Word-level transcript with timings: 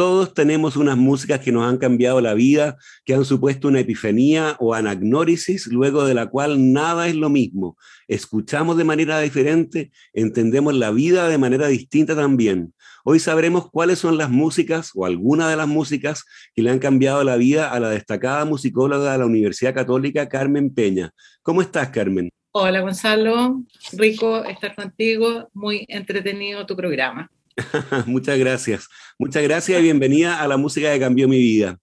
Todos 0.00 0.32
tenemos 0.32 0.76
unas 0.76 0.96
músicas 0.96 1.40
que 1.40 1.52
nos 1.52 1.68
han 1.68 1.76
cambiado 1.76 2.22
la 2.22 2.32
vida, 2.32 2.78
que 3.04 3.12
han 3.12 3.26
supuesto 3.26 3.68
una 3.68 3.80
epifanía 3.80 4.56
o 4.58 4.72
anagnórisis, 4.72 5.66
luego 5.66 6.06
de 6.06 6.14
la 6.14 6.28
cual 6.30 6.72
nada 6.72 7.06
es 7.06 7.14
lo 7.14 7.28
mismo. 7.28 7.76
Escuchamos 8.08 8.78
de 8.78 8.84
manera 8.84 9.20
diferente, 9.20 9.92
entendemos 10.14 10.74
la 10.74 10.90
vida 10.90 11.28
de 11.28 11.36
manera 11.36 11.66
distinta 11.66 12.16
también. 12.16 12.72
Hoy 13.04 13.20
sabremos 13.20 13.70
cuáles 13.70 13.98
son 13.98 14.16
las 14.16 14.30
músicas 14.30 14.90
o 14.94 15.04
algunas 15.04 15.50
de 15.50 15.56
las 15.56 15.68
músicas 15.68 16.24
que 16.54 16.62
le 16.62 16.70
han 16.70 16.78
cambiado 16.78 17.22
la 17.22 17.36
vida 17.36 17.70
a 17.70 17.78
la 17.78 17.90
destacada 17.90 18.46
musicóloga 18.46 19.12
de 19.12 19.18
la 19.18 19.26
Universidad 19.26 19.74
Católica, 19.74 20.30
Carmen 20.30 20.72
Peña. 20.72 21.12
¿Cómo 21.42 21.60
estás, 21.60 21.90
Carmen? 21.90 22.30
Hola, 22.52 22.80
Gonzalo. 22.80 23.64
Rico 23.92 24.46
estar 24.46 24.74
contigo. 24.74 25.50
Muy 25.52 25.84
entretenido 25.90 26.64
tu 26.64 26.74
programa. 26.74 27.30
Muchas 28.06 28.38
gracias. 28.38 28.88
Muchas 29.18 29.42
gracias 29.42 29.80
y 29.80 29.82
bienvenida 29.82 30.40
a 30.40 30.48
la 30.48 30.56
música 30.56 30.92
que 30.92 31.00
cambió 31.00 31.28
mi 31.28 31.38
vida. 31.38 31.78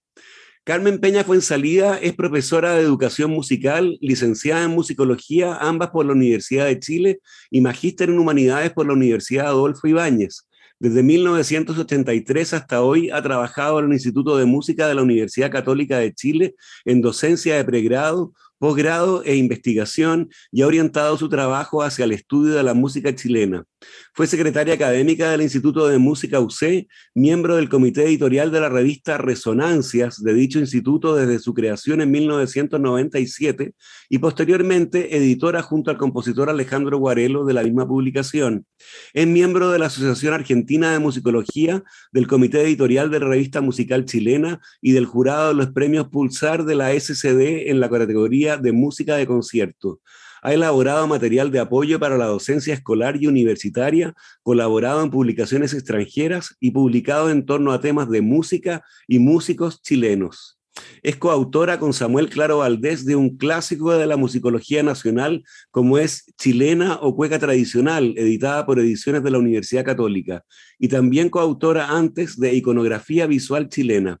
Carmen 0.64 0.98
Peña 0.98 1.24
Fuensalida 1.24 1.98
es 1.98 2.14
profesora 2.14 2.74
de 2.74 2.82
educación 2.82 3.30
musical, 3.30 3.96
licenciada 4.02 4.64
en 4.64 4.72
musicología, 4.72 5.56
ambas 5.56 5.90
por 5.90 6.04
la 6.04 6.12
Universidad 6.12 6.66
de 6.66 6.78
Chile, 6.78 7.20
y 7.50 7.62
magíster 7.62 8.10
en 8.10 8.18
humanidades 8.18 8.72
por 8.72 8.86
la 8.86 8.92
Universidad 8.92 9.46
Adolfo 9.46 9.88
Ibáñez. 9.88 10.46
Desde 10.78 11.02
1983 11.02 12.52
hasta 12.52 12.82
hoy 12.82 13.10
ha 13.10 13.22
trabajado 13.22 13.78
en 13.80 13.86
el 13.86 13.94
Instituto 13.94 14.36
de 14.36 14.44
Música 14.44 14.86
de 14.86 14.94
la 14.94 15.02
Universidad 15.02 15.50
Católica 15.50 15.98
de 15.98 16.14
Chile 16.14 16.54
en 16.84 17.00
docencia 17.00 17.56
de 17.56 17.64
pregrado, 17.64 18.32
posgrado 18.58 19.24
e 19.24 19.36
investigación 19.36 20.28
y 20.52 20.62
ha 20.62 20.66
orientado 20.66 21.16
su 21.16 21.28
trabajo 21.28 21.82
hacia 21.82 22.04
el 22.04 22.12
estudio 22.12 22.54
de 22.54 22.62
la 22.62 22.74
música 22.74 23.14
chilena. 23.14 23.64
Fue 24.12 24.26
secretaria 24.26 24.74
académica 24.74 25.30
del 25.30 25.42
Instituto 25.42 25.86
de 25.86 25.98
Música 25.98 26.40
UC, 26.40 26.88
miembro 27.14 27.56
del 27.56 27.68
comité 27.68 28.04
editorial 28.04 28.50
de 28.50 28.60
la 28.60 28.68
revista 28.68 29.18
Resonancias 29.18 30.22
de 30.22 30.34
dicho 30.34 30.58
instituto 30.58 31.14
desde 31.14 31.38
su 31.38 31.54
creación 31.54 32.00
en 32.00 32.10
1997 32.10 33.74
y 34.08 34.18
posteriormente 34.18 35.16
editora 35.16 35.62
junto 35.62 35.90
al 35.90 35.98
compositor 35.98 36.50
Alejandro 36.50 36.98
Guarelo 36.98 37.44
de 37.44 37.54
la 37.54 37.62
misma 37.62 37.86
publicación. 37.86 38.66
Es 39.14 39.26
miembro 39.26 39.70
de 39.70 39.78
la 39.78 39.86
Asociación 39.86 40.34
Argentina 40.34 40.92
de 40.92 40.98
Musicología, 40.98 41.84
del 42.10 42.26
comité 42.26 42.62
editorial 42.62 43.10
de 43.10 43.20
la 43.20 43.28
revista 43.28 43.60
musical 43.60 44.04
chilena 44.04 44.60
y 44.80 44.92
del 44.92 45.06
jurado 45.06 45.48
de 45.48 45.54
los 45.54 45.70
premios 45.70 46.08
Pulsar 46.08 46.64
de 46.64 46.74
la 46.74 46.92
SCD 46.98 47.70
en 47.70 47.78
la 47.78 47.88
categoría 47.88 48.56
de 48.56 48.72
música 48.72 49.16
de 49.16 49.26
concierto. 49.26 50.00
Ha 50.42 50.54
elaborado 50.54 51.06
material 51.06 51.50
de 51.50 51.60
apoyo 51.60 51.98
para 51.98 52.16
la 52.16 52.26
docencia 52.26 52.74
escolar 52.74 53.16
y 53.20 53.26
universitaria, 53.26 54.14
colaborado 54.42 55.02
en 55.02 55.10
publicaciones 55.10 55.74
extranjeras 55.74 56.56
y 56.60 56.70
publicado 56.70 57.30
en 57.30 57.44
torno 57.46 57.72
a 57.72 57.80
temas 57.80 58.08
de 58.10 58.22
música 58.22 58.82
y 59.06 59.18
músicos 59.18 59.82
chilenos. 59.82 60.58
Es 61.02 61.16
coautora 61.16 61.78
con 61.78 61.92
Samuel 61.92 62.28
Claro 62.28 62.58
Valdés 62.58 63.04
de 63.04 63.16
un 63.16 63.36
clásico 63.36 63.92
de 63.92 64.06
la 64.06 64.16
musicología 64.16 64.82
nacional 64.82 65.44
como 65.70 65.98
es 65.98 66.32
Chilena 66.38 66.98
o 67.00 67.14
Cueca 67.16 67.38
Tradicional, 67.38 68.14
editada 68.16 68.66
por 68.66 68.78
Ediciones 68.78 69.22
de 69.22 69.30
la 69.30 69.38
Universidad 69.38 69.84
Católica, 69.84 70.44
y 70.78 70.88
también 70.88 71.30
coautora 71.30 71.90
antes 71.90 72.38
de 72.38 72.54
Iconografía 72.54 73.26
Visual 73.26 73.68
Chilena. 73.68 74.20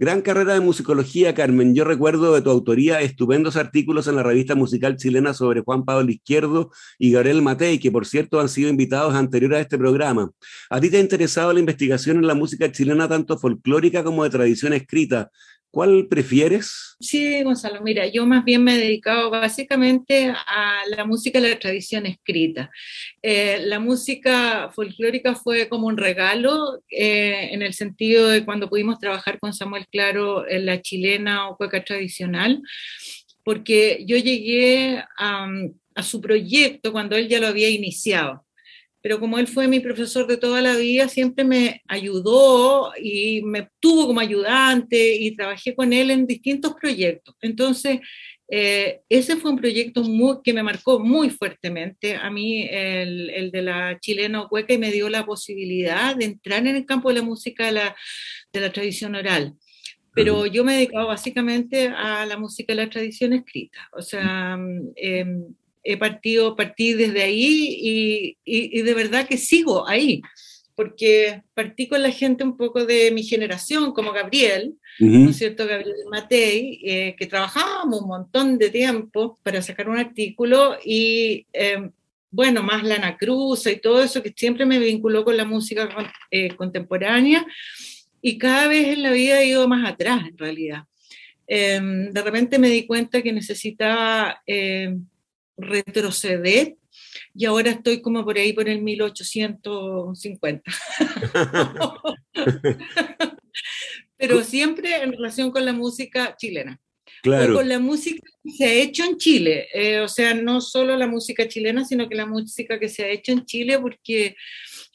Gran 0.00 0.22
carrera 0.22 0.54
de 0.54 0.60
musicología, 0.60 1.34
Carmen. 1.34 1.74
Yo 1.74 1.84
recuerdo 1.84 2.32
de 2.32 2.40
tu 2.40 2.48
autoría 2.48 3.02
estupendos 3.02 3.56
artículos 3.56 4.08
en 4.08 4.16
la 4.16 4.22
revista 4.22 4.54
musical 4.54 4.96
chilena 4.96 5.34
sobre 5.34 5.60
Juan 5.60 5.84
Pablo 5.84 6.10
Izquierdo 6.10 6.70
y 6.98 7.12
Gabriel 7.12 7.42
Matei, 7.42 7.78
que 7.78 7.92
por 7.92 8.06
cierto 8.06 8.40
han 8.40 8.48
sido 8.48 8.70
invitados 8.70 9.14
anteriores 9.14 9.58
a 9.58 9.60
este 9.60 9.76
programa. 9.76 10.30
¿A 10.70 10.80
ti 10.80 10.88
te 10.88 10.96
ha 10.96 11.00
interesado 11.00 11.52
la 11.52 11.60
investigación 11.60 12.16
en 12.16 12.26
la 12.26 12.34
música 12.34 12.72
chilena 12.72 13.08
tanto 13.08 13.36
folclórica 13.36 14.02
como 14.02 14.24
de 14.24 14.30
tradición 14.30 14.72
escrita? 14.72 15.30
¿Cuál 15.70 16.08
prefieres? 16.08 16.96
Sí, 16.98 17.44
Gonzalo, 17.44 17.80
mira, 17.80 18.04
yo 18.08 18.26
más 18.26 18.44
bien 18.44 18.64
me 18.64 18.74
he 18.74 18.78
dedicado 18.78 19.30
básicamente 19.30 20.28
a 20.28 20.80
la 20.88 21.04
música 21.04 21.40
de 21.40 21.50
la 21.50 21.58
tradición 21.60 22.06
escrita. 22.06 22.70
Eh, 23.22 23.60
la 23.64 23.78
música 23.78 24.70
folclórica 24.74 25.36
fue 25.36 25.68
como 25.68 25.86
un 25.86 25.96
regalo 25.96 26.82
eh, 26.90 27.50
en 27.52 27.62
el 27.62 27.72
sentido 27.72 28.28
de 28.28 28.44
cuando 28.44 28.68
pudimos 28.68 28.98
trabajar 28.98 29.38
con 29.38 29.52
Samuel 29.52 29.86
Claro 29.86 30.48
en 30.48 30.66
la 30.66 30.82
chilena 30.82 31.48
o 31.48 31.56
cueca 31.56 31.84
tradicional, 31.84 32.60
porque 33.44 34.02
yo 34.06 34.16
llegué 34.16 35.04
a 35.18 36.02
su 36.02 36.20
proyecto 36.20 36.90
cuando 36.90 37.16
él 37.16 37.28
ya 37.28 37.38
lo 37.38 37.46
había 37.46 37.68
iniciado 37.68 38.44
pero 39.02 39.18
como 39.18 39.38
él 39.38 39.46
fue 39.46 39.66
mi 39.68 39.80
profesor 39.80 40.26
de 40.26 40.36
toda 40.36 40.60
la 40.60 40.76
vida, 40.76 41.08
siempre 41.08 41.44
me 41.44 41.82
ayudó 41.88 42.92
y 43.00 43.42
me 43.42 43.68
tuvo 43.80 44.06
como 44.06 44.20
ayudante 44.20 45.14
y 45.16 45.34
trabajé 45.34 45.74
con 45.74 45.92
él 45.92 46.10
en 46.10 46.26
distintos 46.26 46.74
proyectos. 46.74 47.34
Entonces, 47.40 48.00
eh, 48.52 49.00
ese 49.08 49.36
fue 49.36 49.52
un 49.52 49.58
proyecto 49.58 50.02
muy, 50.02 50.38
que 50.42 50.52
me 50.52 50.62
marcó 50.62 50.98
muy 50.98 51.30
fuertemente 51.30 52.16
a 52.16 52.30
mí, 52.30 52.66
el, 52.68 53.30
el, 53.30 53.50
de 53.52 53.62
la 53.62 53.98
chilena 54.00 54.46
hueca, 54.50 54.74
y 54.74 54.78
me 54.78 54.90
dio 54.90 55.08
la 55.08 55.24
posibilidad 55.24 56.16
de 56.16 56.24
entrar 56.24 56.66
en 56.66 56.76
el 56.76 56.84
campo 56.84 57.08
de 57.08 57.16
la 57.16 57.22
música 57.22 57.66
de 57.66 57.72
la, 57.72 57.96
de 58.52 58.60
la 58.60 58.72
tradición 58.72 59.14
oral. 59.14 59.54
Pero 60.12 60.44
yo 60.46 60.64
me 60.64 60.72
he 60.72 60.76
dedicado 60.78 61.06
básicamente 61.06 61.86
a 61.86 62.26
la 62.26 62.36
música 62.36 62.72
de 62.72 62.82
la 62.82 62.90
tradición 62.90 63.32
escrita. 63.32 63.78
O 63.92 64.02
sea, 64.02 64.58
eh, 64.96 65.24
he 65.82 65.96
partido, 65.96 66.56
partí 66.56 66.92
desde 66.92 67.22
ahí 67.22 68.36
y, 68.44 68.82
de 68.82 68.94
verdad 68.94 69.26
que 69.26 69.36
sigo 69.36 69.88
ahí, 69.88 70.22
porque 70.74 71.42
partí 71.54 71.88
con 71.88 72.02
la 72.02 72.10
gente 72.10 72.44
un 72.44 72.56
poco 72.56 72.84
de 72.84 73.10
mi 73.10 73.22
generación, 73.22 73.92
como 73.92 74.12
Gabriel, 74.12 74.74
¿no 74.98 75.30
es 75.30 75.36
cierto? 75.36 75.66
Gabriel 75.66 75.94
Matei, 76.10 76.80
eh, 76.84 77.14
que 77.18 77.26
trabajábamos 77.26 78.02
un 78.02 78.08
montón 78.08 78.58
de 78.58 78.70
tiempo 78.70 79.38
para 79.42 79.62
sacar 79.62 79.88
un 79.88 79.98
artículo 79.98 80.76
y... 80.84 81.46
Em, 81.52 81.90
bueno, 82.32 82.62
más 82.62 82.84
Lana 82.84 83.16
Cruz 83.16 83.66
y 83.66 83.80
todo 83.80 84.02
eso 84.02 84.22
que 84.22 84.32
siempre 84.34 84.64
me 84.64 84.78
vinculó 84.78 85.24
con 85.24 85.36
la 85.36 85.44
música 85.44 85.88
eh, 86.30 86.54
contemporánea 86.54 87.44
y 88.22 88.38
cada 88.38 88.68
vez 88.68 88.88
en 88.88 89.02
la 89.02 89.10
vida 89.10 89.40
he 89.40 89.48
ido 89.48 89.66
más 89.66 89.88
atrás 89.88 90.22
en 90.28 90.38
realidad. 90.38 90.84
Em, 91.46 92.10
de 92.10 92.22
repente 92.22 92.58
me 92.58 92.68
di 92.68 92.86
cuenta 92.86 93.22
que 93.22 93.32
necesitaba 93.32 94.40
em, 94.46 95.04
retroceder 95.60 96.76
y 97.34 97.44
ahora 97.44 97.70
estoy 97.70 98.00
como 98.00 98.24
por 98.24 98.36
ahí 98.38 98.52
por 98.52 98.68
el 98.68 98.82
1850. 98.82 100.72
Pero 104.16 104.44
siempre 104.44 105.02
en 105.02 105.12
relación 105.12 105.50
con 105.50 105.64
la 105.64 105.72
música 105.72 106.36
chilena. 106.36 106.80
Claro. 107.22 107.54
con 107.54 107.68
la 107.68 107.78
música 107.78 108.22
que 108.42 108.50
se 108.50 108.64
ha 108.64 108.72
hecho 108.72 109.04
en 109.04 109.18
Chile. 109.18 109.68
Eh, 109.74 110.00
o 110.00 110.08
sea, 110.08 110.32
no 110.32 110.62
solo 110.62 110.96
la 110.96 111.06
música 111.06 111.46
chilena, 111.46 111.84
sino 111.84 112.08
que 112.08 112.14
la 112.14 112.24
música 112.24 112.78
que 112.80 112.88
se 112.88 113.04
ha 113.04 113.08
hecho 113.08 113.32
en 113.32 113.44
Chile, 113.44 113.78
porque 113.78 114.36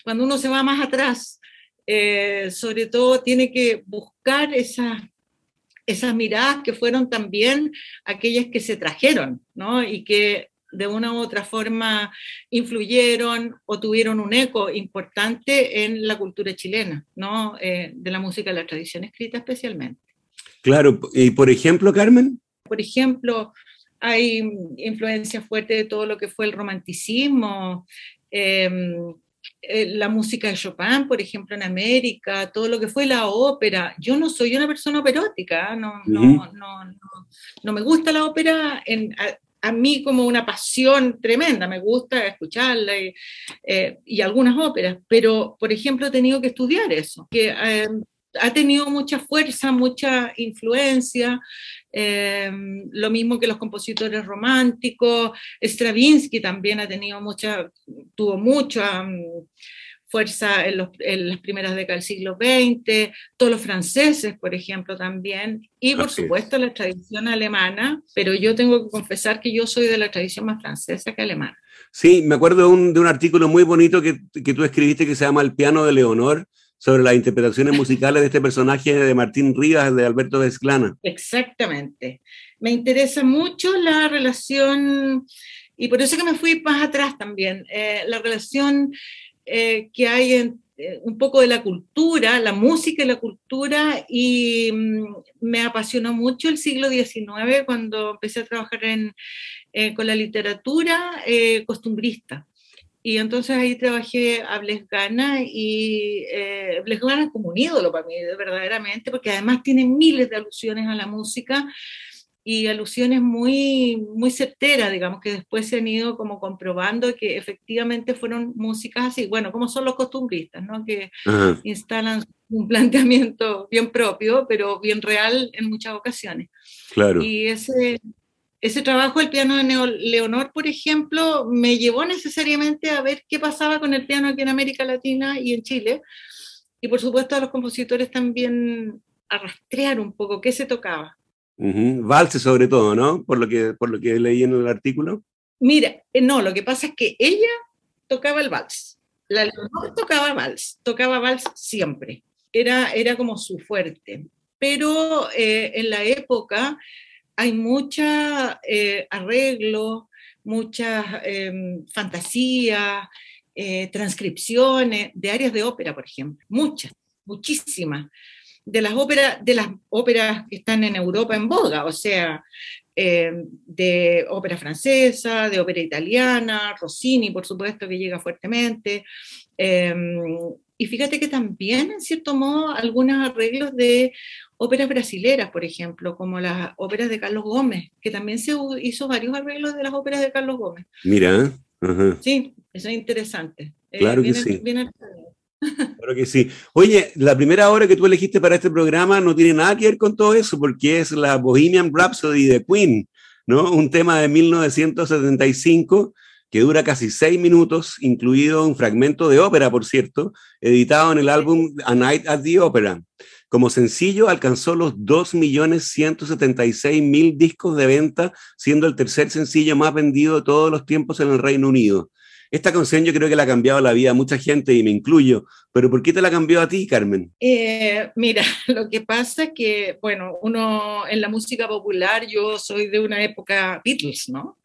cuando 0.04 0.24
uno 0.24 0.40
se 0.40 0.50
va 0.50 0.64
más 0.64 0.84
atrás, 0.84 1.40
eh, 1.86 2.50
sobre 2.50 2.88
todo 2.88 3.22
tiene 3.22 3.52
que 3.52 3.84
buscar 3.86 4.52
esas 4.56 5.04
esas 5.88 6.16
miradas 6.16 6.64
que 6.64 6.74
fueron 6.74 7.10
también 7.10 7.72
aquellas 8.06 8.48
que 8.48 8.60
se 8.60 8.76
trajeron, 8.76 9.46
¿no? 9.54 9.84
Y 9.84 10.04
que 10.04 10.50
de 10.76 10.88
una 10.88 11.14
u 11.14 11.18
otra 11.18 11.44
forma 11.44 12.14
influyeron 12.50 13.56
o 13.66 13.80
tuvieron 13.80 14.20
un 14.20 14.34
eco 14.34 14.70
importante 14.70 15.84
en 15.84 16.08
la 16.08 16.18
cultura 16.18 16.56
chilena, 16.56 17.06
¿no? 17.16 17.58
Eh, 17.60 17.92
de 17.96 18.12
la 18.12 18.20
música 18.20 18.52
de 18.52 18.62
la 18.62 18.68
tradición 18.68 19.04
escrita 19.04 19.38
especialmente. 19.38 20.02
Claro, 20.62 21.00
y 21.14 21.32
por 21.32 21.50
ejemplo, 21.50 21.94
Carmen. 21.94 22.40
Por 22.64 22.82
ejemplo, 22.82 23.54
hay 24.00 24.42
influencia 24.78 25.42
fuerte 25.42 25.74
de 25.76 25.86
todo 25.86 26.06
lo 26.06 26.18
que 26.18 26.28
fue 26.28 26.46
el 26.46 26.52
romanticismo, 26.52 27.86
em, 28.32 29.14
eh, 29.62 29.86
la 29.96 30.10
música 30.10 30.48
de 30.48 30.56
Chopin, 30.56 31.08
por 31.08 31.22
ejemplo, 31.22 31.56
en 31.56 31.64
América, 31.64 32.52
todo 32.52 32.68
lo 32.68 32.80
que 32.80 32.88
fue 32.88 33.06
la 33.06 33.28
ópera. 33.28 33.96
Yo 34.00 34.18
no 34.18 34.30
soy 34.30 34.56
una 34.56 34.68
persona 34.68 35.00
operótica, 35.00 35.76
no, 35.76 36.02
no, 36.06 36.52
no, 36.54 36.84
no, 37.64 37.74
me 37.74 37.82
gusta 37.82 38.12
la 38.12 38.26
ópera 38.26 38.84
en, 38.86 39.16
a 39.66 39.72
mí 39.72 40.04
como 40.04 40.26
una 40.26 40.46
pasión 40.46 41.20
tremenda, 41.20 41.68
me 41.68 41.80
gusta 41.80 42.28
escucharla 42.28 43.00
y, 43.00 43.16
eh, 43.64 43.98
y 44.06 44.22
algunas 44.22 44.56
óperas, 44.58 45.00
pero 45.08 45.58
por 45.60 45.72
ejemplo 45.74 46.06
he 46.06 46.12
tenido 46.12 46.40
que 46.40 46.50
estudiar 46.50 46.94
eso, 46.94 47.28
que 47.32 47.50
eh, 47.50 47.88
ha 48.40 48.54
tenido 48.54 48.88
mucha 48.92 49.18
fuerza, 49.18 49.72
mucha 49.72 50.32
influencia, 50.38 51.40
em, 51.92 52.84
lo 52.92 53.10
mismo 53.10 53.40
que 53.40 53.48
los 53.48 53.58
compositores 53.58 54.24
románticos, 54.24 55.32
Stravinsky 55.60 56.40
también 56.42 56.80
ha 56.80 56.88
tenido 56.88 57.20
mucha, 57.20 57.68
tuvo 58.14 58.38
mucha 58.38 59.02
mm, 59.02 59.48
fuerza 60.08 60.66
en, 60.66 60.78
las 61.30 61.40
primeras 61.40 61.76
décadas 61.76 62.08
del 62.08 62.18
siglo 62.18 62.38
XX, 62.40 63.12
todos 63.38 63.52
los 63.52 63.62
franceses, 63.62 64.38
por 64.40 64.54
ejemplo, 64.54 64.96
también, 64.96 65.68
y 65.80 65.96
por 65.96 66.10
supuesto 66.10 66.58
la 66.58 66.74
tradición 66.74 67.28
alemana, 67.28 68.02
pero 68.14 68.34
yo 68.34 68.56
tengo 68.56 68.84
que 68.84 68.92
confesar 68.92 69.40
que 69.40 69.54
yo 69.54 69.68
soy 69.68 69.88
de 69.88 69.98
la 69.98 70.12
tradición 70.12 70.46
más 70.46 70.62
francesa 70.62 71.14
que 71.14 71.22
alemana. 71.22 71.58
Sí, 71.92 72.22
me 72.22 72.36
acuerdo 72.36 72.62
de 72.64 72.68
un, 72.68 72.94
de 72.94 73.00
un 73.00 73.08
artículo 73.08 73.48
muy 73.48 73.64
bonito 73.64 74.02
que, 74.02 74.20
que, 74.44 74.54
tú 74.54 74.64
escribiste 74.64 75.06
que 75.06 75.16
se 75.16 75.26
llama 75.26 75.42
El 75.42 75.56
piano 75.56 75.86
de 75.86 75.94
Leonor, 75.94 76.48
sobre 76.78 77.04
las 77.04 77.16
interpretaciones 77.16 77.74
musicales 77.78 78.22
de 78.22 78.28
este 78.28 78.42
personaje 78.42 78.94
de 78.94 79.16
Martín 79.16 79.56
Rivas, 79.56 79.96
de 79.96 80.06
Alberto 80.06 80.40
Vesclana. 80.40 80.96
Exactamente. 81.04 82.22
Me 82.60 82.72
interesa 82.72 83.24
mucho 83.24 83.76
la 83.78 84.08
relación, 84.08 85.26
y 85.78 85.88
por 85.88 86.02
eso 86.02 86.18
que 86.18 86.24
me 86.24 86.36
fui 86.36 86.62
más 86.62 86.84
atrás 86.84 87.18
también, 87.18 87.66
eh, 87.72 88.04
la 88.08 88.20
relación 88.20 88.92
eh, 89.46 89.90
que 89.94 90.08
hay 90.08 90.34
eh, 90.78 91.00
un 91.04 91.18
poco 91.18 91.42
de 91.42 91.48
la 91.48 91.64
cultura, 91.64 92.40
la 92.40 92.54
música 92.54 93.04
y 93.04 93.08
la 93.08 93.18
cultura, 93.18 94.06
y 94.10 94.72
mm, 94.72 95.16
me 95.42 95.62
apasionó 95.62 96.14
mucho 96.14 96.50
el 96.50 96.58
siglo 96.58 96.90
XIX 96.90 97.64
cuando 97.66 98.12
empecé 98.12 98.42
a 98.42 98.46
trabajar 98.46 98.84
en, 98.84 99.14
con 99.94 100.08
la 100.08 100.16
literatura 100.16 101.22
costumbrista. 101.66 102.48
Y 103.08 103.20
entonces 103.20 103.56
ahí 103.56 103.76
trabajé 103.76 104.42
a 104.42 104.58
Blesgana 104.58 105.44
y 105.44 106.26
eh, 106.28 106.82
Blesgana 106.84 107.26
es 107.26 107.30
como 107.30 107.50
un 107.50 107.58
ídolo 107.58 107.92
para 107.92 108.08
mí, 108.08 108.16
verdaderamente, 108.36 109.12
porque 109.12 109.30
además 109.30 109.62
tiene 109.62 109.86
miles 109.86 110.28
de 110.28 110.38
alusiones 110.38 110.88
a 110.88 110.96
la 110.96 111.06
música 111.06 111.72
y 112.48 112.68
alusiones 112.68 113.24
muy, 113.24 113.98
muy 113.98 114.30
certeras, 114.30 114.92
digamos, 114.92 115.20
que 115.20 115.32
después 115.32 115.68
se 115.68 115.80
han 115.80 115.88
ido 115.88 116.16
como 116.16 116.40
comprobando 116.40 117.16
que 117.16 117.38
efectivamente 117.38 118.14
fueron 118.14 118.54
músicas 118.56 119.08
así, 119.08 119.26
bueno, 119.26 119.52
como 119.52 119.68
son 119.68 119.84
los 119.84 119.96
costumbristas, 119.96 120.64
¿no? 120.64 120.86
Que 120.86 121.10
instalan 121.64 122.24
un 122.50 122.68
planteamiento 122.68 123.68
bien 123.72 123.90
propio, 123.90 124.46
pero 124.48 124.80
bien 124.80 125.02
real 125.02 125.50
en 125.54 125.72
muchas 125.72 125.96
ocasiones. 125.96 126.50
Claro. 126.94 127.24
Y 127.24 127.48
ese, 127.48 128.00
ese 128.62 128.84
trabajo 128.84 129.20
del 129.20 129.32
piano 129.32 129.58
de 129.58 129.64
Leonor, 129.64 130.52
por 130.54 130.68
ejemplo, 130.68 131.48
me 131.50 131.80
llevó 131.80 132.06
necesariamente 132.06 132.92
a 132.92 133.02
ver 133.02 133.24
qué 133.28 133.40
pasaba 133.40 133.80
con 133.80 133.96
el 133.96 134.06
piano 134.06 134.28
aquí 134.28 134.44
en 134.44 134.50
América 134.50 134.86
Latina 134.86 135.40
y 135.40 135.56
en 135.56 135.64
Chile. 135.64 136.04
Y 136.80 136.90
por 136.90 137.00
supuesto 137.00 137.36
a 137.36 137.40
los 137.40 137.50
compositores 137.50 138.12
también 138.12 139.02
a 139.30 139.40
rastrear 139.40 140.00
un 140.00 140.14
poco 140.14 140.42
qué 140.42 140.52
se 140.52 140.68
tocaba. 140.68 141.18
Valse 141.58 142.40
sobre 142.40 142.68
todo, 142.68 142.96
¿no? 142.96 143.24
Por 143.24 143.38
lo, 143.38 143.48
que, 143.48 143.74
por 143.74 143.90
lo 143.90 144.00
que 144.00 144.20
leí 144.20 144.44
en 144.44 144.54
el 144.54 144.68
artículo. 144.68 145.24
Mira, 145.60 146.04
eh, 146.12 146.22
no, 146.22 146.42
lo 146.42 146.54
que 146.54 146.64
pasa 146.64 146.88
es 146.88 146.94
que 146.96 147.16
ella 147.18 147.52
tocaba 148.08 148.42
el 148.42 148.50
vals. 148.50 149.00
La 149.28 149.46
Leonor 149.46 149.96
tocaba 149.96 150.34
vals, 150.34 150.80
tocaba 150.84 151.20
vals 151.20 151.44
siempre. 151.56 152.24
Era, 152.52 152.92
era 152.92 153.16
como 153.16 153.38
su 153.38 153.58
fuerte. 153.60 154.26
Pero 154.60 155.30
eh, 155.32 155.72
en 155.76 155.90
la 155.90 156.04
época 156.04 156.78
hay 157.36 157.52
mucha 157.52 158.60
eh, 158.68 159.08
arreglo, 159.10 160.10
muchas 160.44 161.06
em, 161.24 161.86
fantasías, 161.88 163.08
eh, 163.54 163.88
transcripciones 163.88 165.12
de 165.14 165.32
áreas 165.32 165.54
de 165.54 165.64
ópera, 165.64 165.94
por 165.94 166.06
ejemplo, 166.06 166.46
muchas, 166.50 166.94
muchísimas. 167.26 168.08
De 168.66 168.82
las 168.82 168.94
óperas, 168.94 169.38
de 169.44 169.54
las 169.54 169.68
óperas 169.90 170.46
que 170.50 170.58
están 170.58 170.84
en 170.84 170.96
Europa 170.96 171.36
en 171.36 171.48
boga, 171.48 171.86
o 171.86 171.92
sea, 171.92 172.44
em, 172.96 173.46
de 173.66 174.26
ópera 174.30 174.58
francesa, 174.58 175.50
de 175.50 175.60
ópera 175.60 175.82
italiana, 175.82 176.76
Rossini, 176.80 177.30
por 177.32 177.46
supuesto, 177.46 177.88
que 177.88 177.98
llega 177.98 178.20
fuertemente. 178.20 179.06
Em, 179.58 180.20
y 180.78 180.88
fíjate 180.88 181.20
que 181.20 181.28
también, 181.28 181.92
en 181.92 182.02
cierto 182.02 182.36
modo, 182.36 182.70
algunos 182.70 183.30
arreglos 183.30 183.76
de 183.76 184.14
óperas 184.58 184.90
brasileras, 184.90 185.52
por 185.52 185.64
ejemplo, 185.64 186.16
como 186.16 186.40
las 186.40 186.74
óperas 186.78 187.10
de 187.10 187.20
Carlos 187.20 187.44
Gómez, 187.44 187.92
que 188.02 188.12
también 188.12 188.40
se 188.40 188.54
hizo 188.82 189.08
varios 189.08 189.36
arreglos 189.36 189.76
de 189.76 189.84
las 189.84 189.94
óperas 189.94 190.22
de 190.22 190.32
Carlos 190.32 190.58
Gómez. 190.58 190.86
Mira. 191.04 191.52
Sí, 192.22 192.54
eso 192.74 192.90
es 192.90 192.96
interesante. 192.96 193.74
Eh, 193.92 194.00
claro 194.00 194.24
que 194.24 194.34
sí. 194.34 194.62
Claro 195.60 196.16
que 196.16 196.26
sí. 196.26 196.50
Oye, 196.74 197.12
la 197.16 197.36
primera 197.36 197.70
obra 197.70 197.88
que 197.88 197.96
tú 197.96 198.06
elegiste 198.06 198.42
para 198.42 198.56
este 198.56 198.70
programa 198.70 199.22
no 199.22 199.36
tiene 199.36 199.54
nada 199.54 199.76
que 199.76 199.86
ver 199.86 199.98
con 199.98 200.16
todo 200.16 200.34
eso, 200.34 200.60
porque 200.60 201.00
es 201.00 201.12
la 201.12 201.38
Bohemian 201.38 201.92
Rhapsody 201.94 202.46
de 202.46 202.64
Queen, 202.64 203.08
¿no? 203.48 203.72
Un 203.72 203.90
tema 203.90 204.20
de 204.20 204.28
1975 204.28 206.14
que 206.52 206.60
dura 206.62 206.84
casi 206.84 207.10
seis 207.10 207.40
minutos, 207.40 207.96
incluido 208.00 208.66
un 208.66 208.76
fragmento 208.76 209.30
de 209.30 209.40
ópera, 209.40 209.72
por 209.72 209.84
cierto, 209.84 210.32
editado 210.62 211.12
en 211.12 211.18
el 211.18 211.30
álbum 211.30 211.76
A 211.86 211.96
Night 211.96 212.28
at 212.28 212.44
the 212.44 212.60
Opera. 212.60 213.02
Como 213.50 213.70
sencillo 213.70 214.30
alcanzó 214.30 214.76
los 214.76 214.96
2.176.000 214.96 217.38
discos 217.38 217.76
de 217.78 217.88
venta, 217.88 218.32
siendo 218.58 218.88
el 218.88 218.96
tercer 218.96 219.32
sencillo 219.32 219.76
más 219.76 219.94
vendido 219.94 220.36
de 220.36 220.44
todos 220.44 220.72
los 220.72 220.86
tiempos 220.86 221.20
en 221.20 221.30
el 221.30 221.40
Reino 221.40 221.68
Unido. 221.70 222.10
Esta 222.52 222.72
canción 222.72 223.04
yo 223.04 223.14
creo 223.14 223.28
que 223.28 223.36
le 223.36 223.42
ha 223.42 223.48
cambiado 223.48 223.82
la 223.82 223.94
vida 223.94 224.12
a 224.12 224.14
mucha 224.14 224.38
gente 224.38 224.74
y 224.74 224.84
me 224.84 224.92
incluyo, 224.92 225.46
pero 225.72 225.90
¿por 225.90 226.02
qué 226.02 226.14
te 226.14 226.22
la 226.22 226.32
cambió 226.32 226.62
a 226.62 226.68
ti, 226.68 226.88
Carmen? 226.88 227.32
Eh, 227.40 228.12
mira, 228.16 228.44
lo 228.68 228.90
que 228.90 229.02
pasa 229.02 229.46
es 229.46 229.52
que, 229.56 229.98
bueno, 230.02 230.38
uno 230.42 231.08
en 231.08 231.22
la 231.22 231.30
música 231.30 231.68
popular, 231.68 232.26
yo 232.28 232.58
soy 232.58 232.88
de 232.88 233.00
una 233.00 233.24
época 233.24 233.82
Beatles, 233.84 234.30
¿no? 234.30 234.58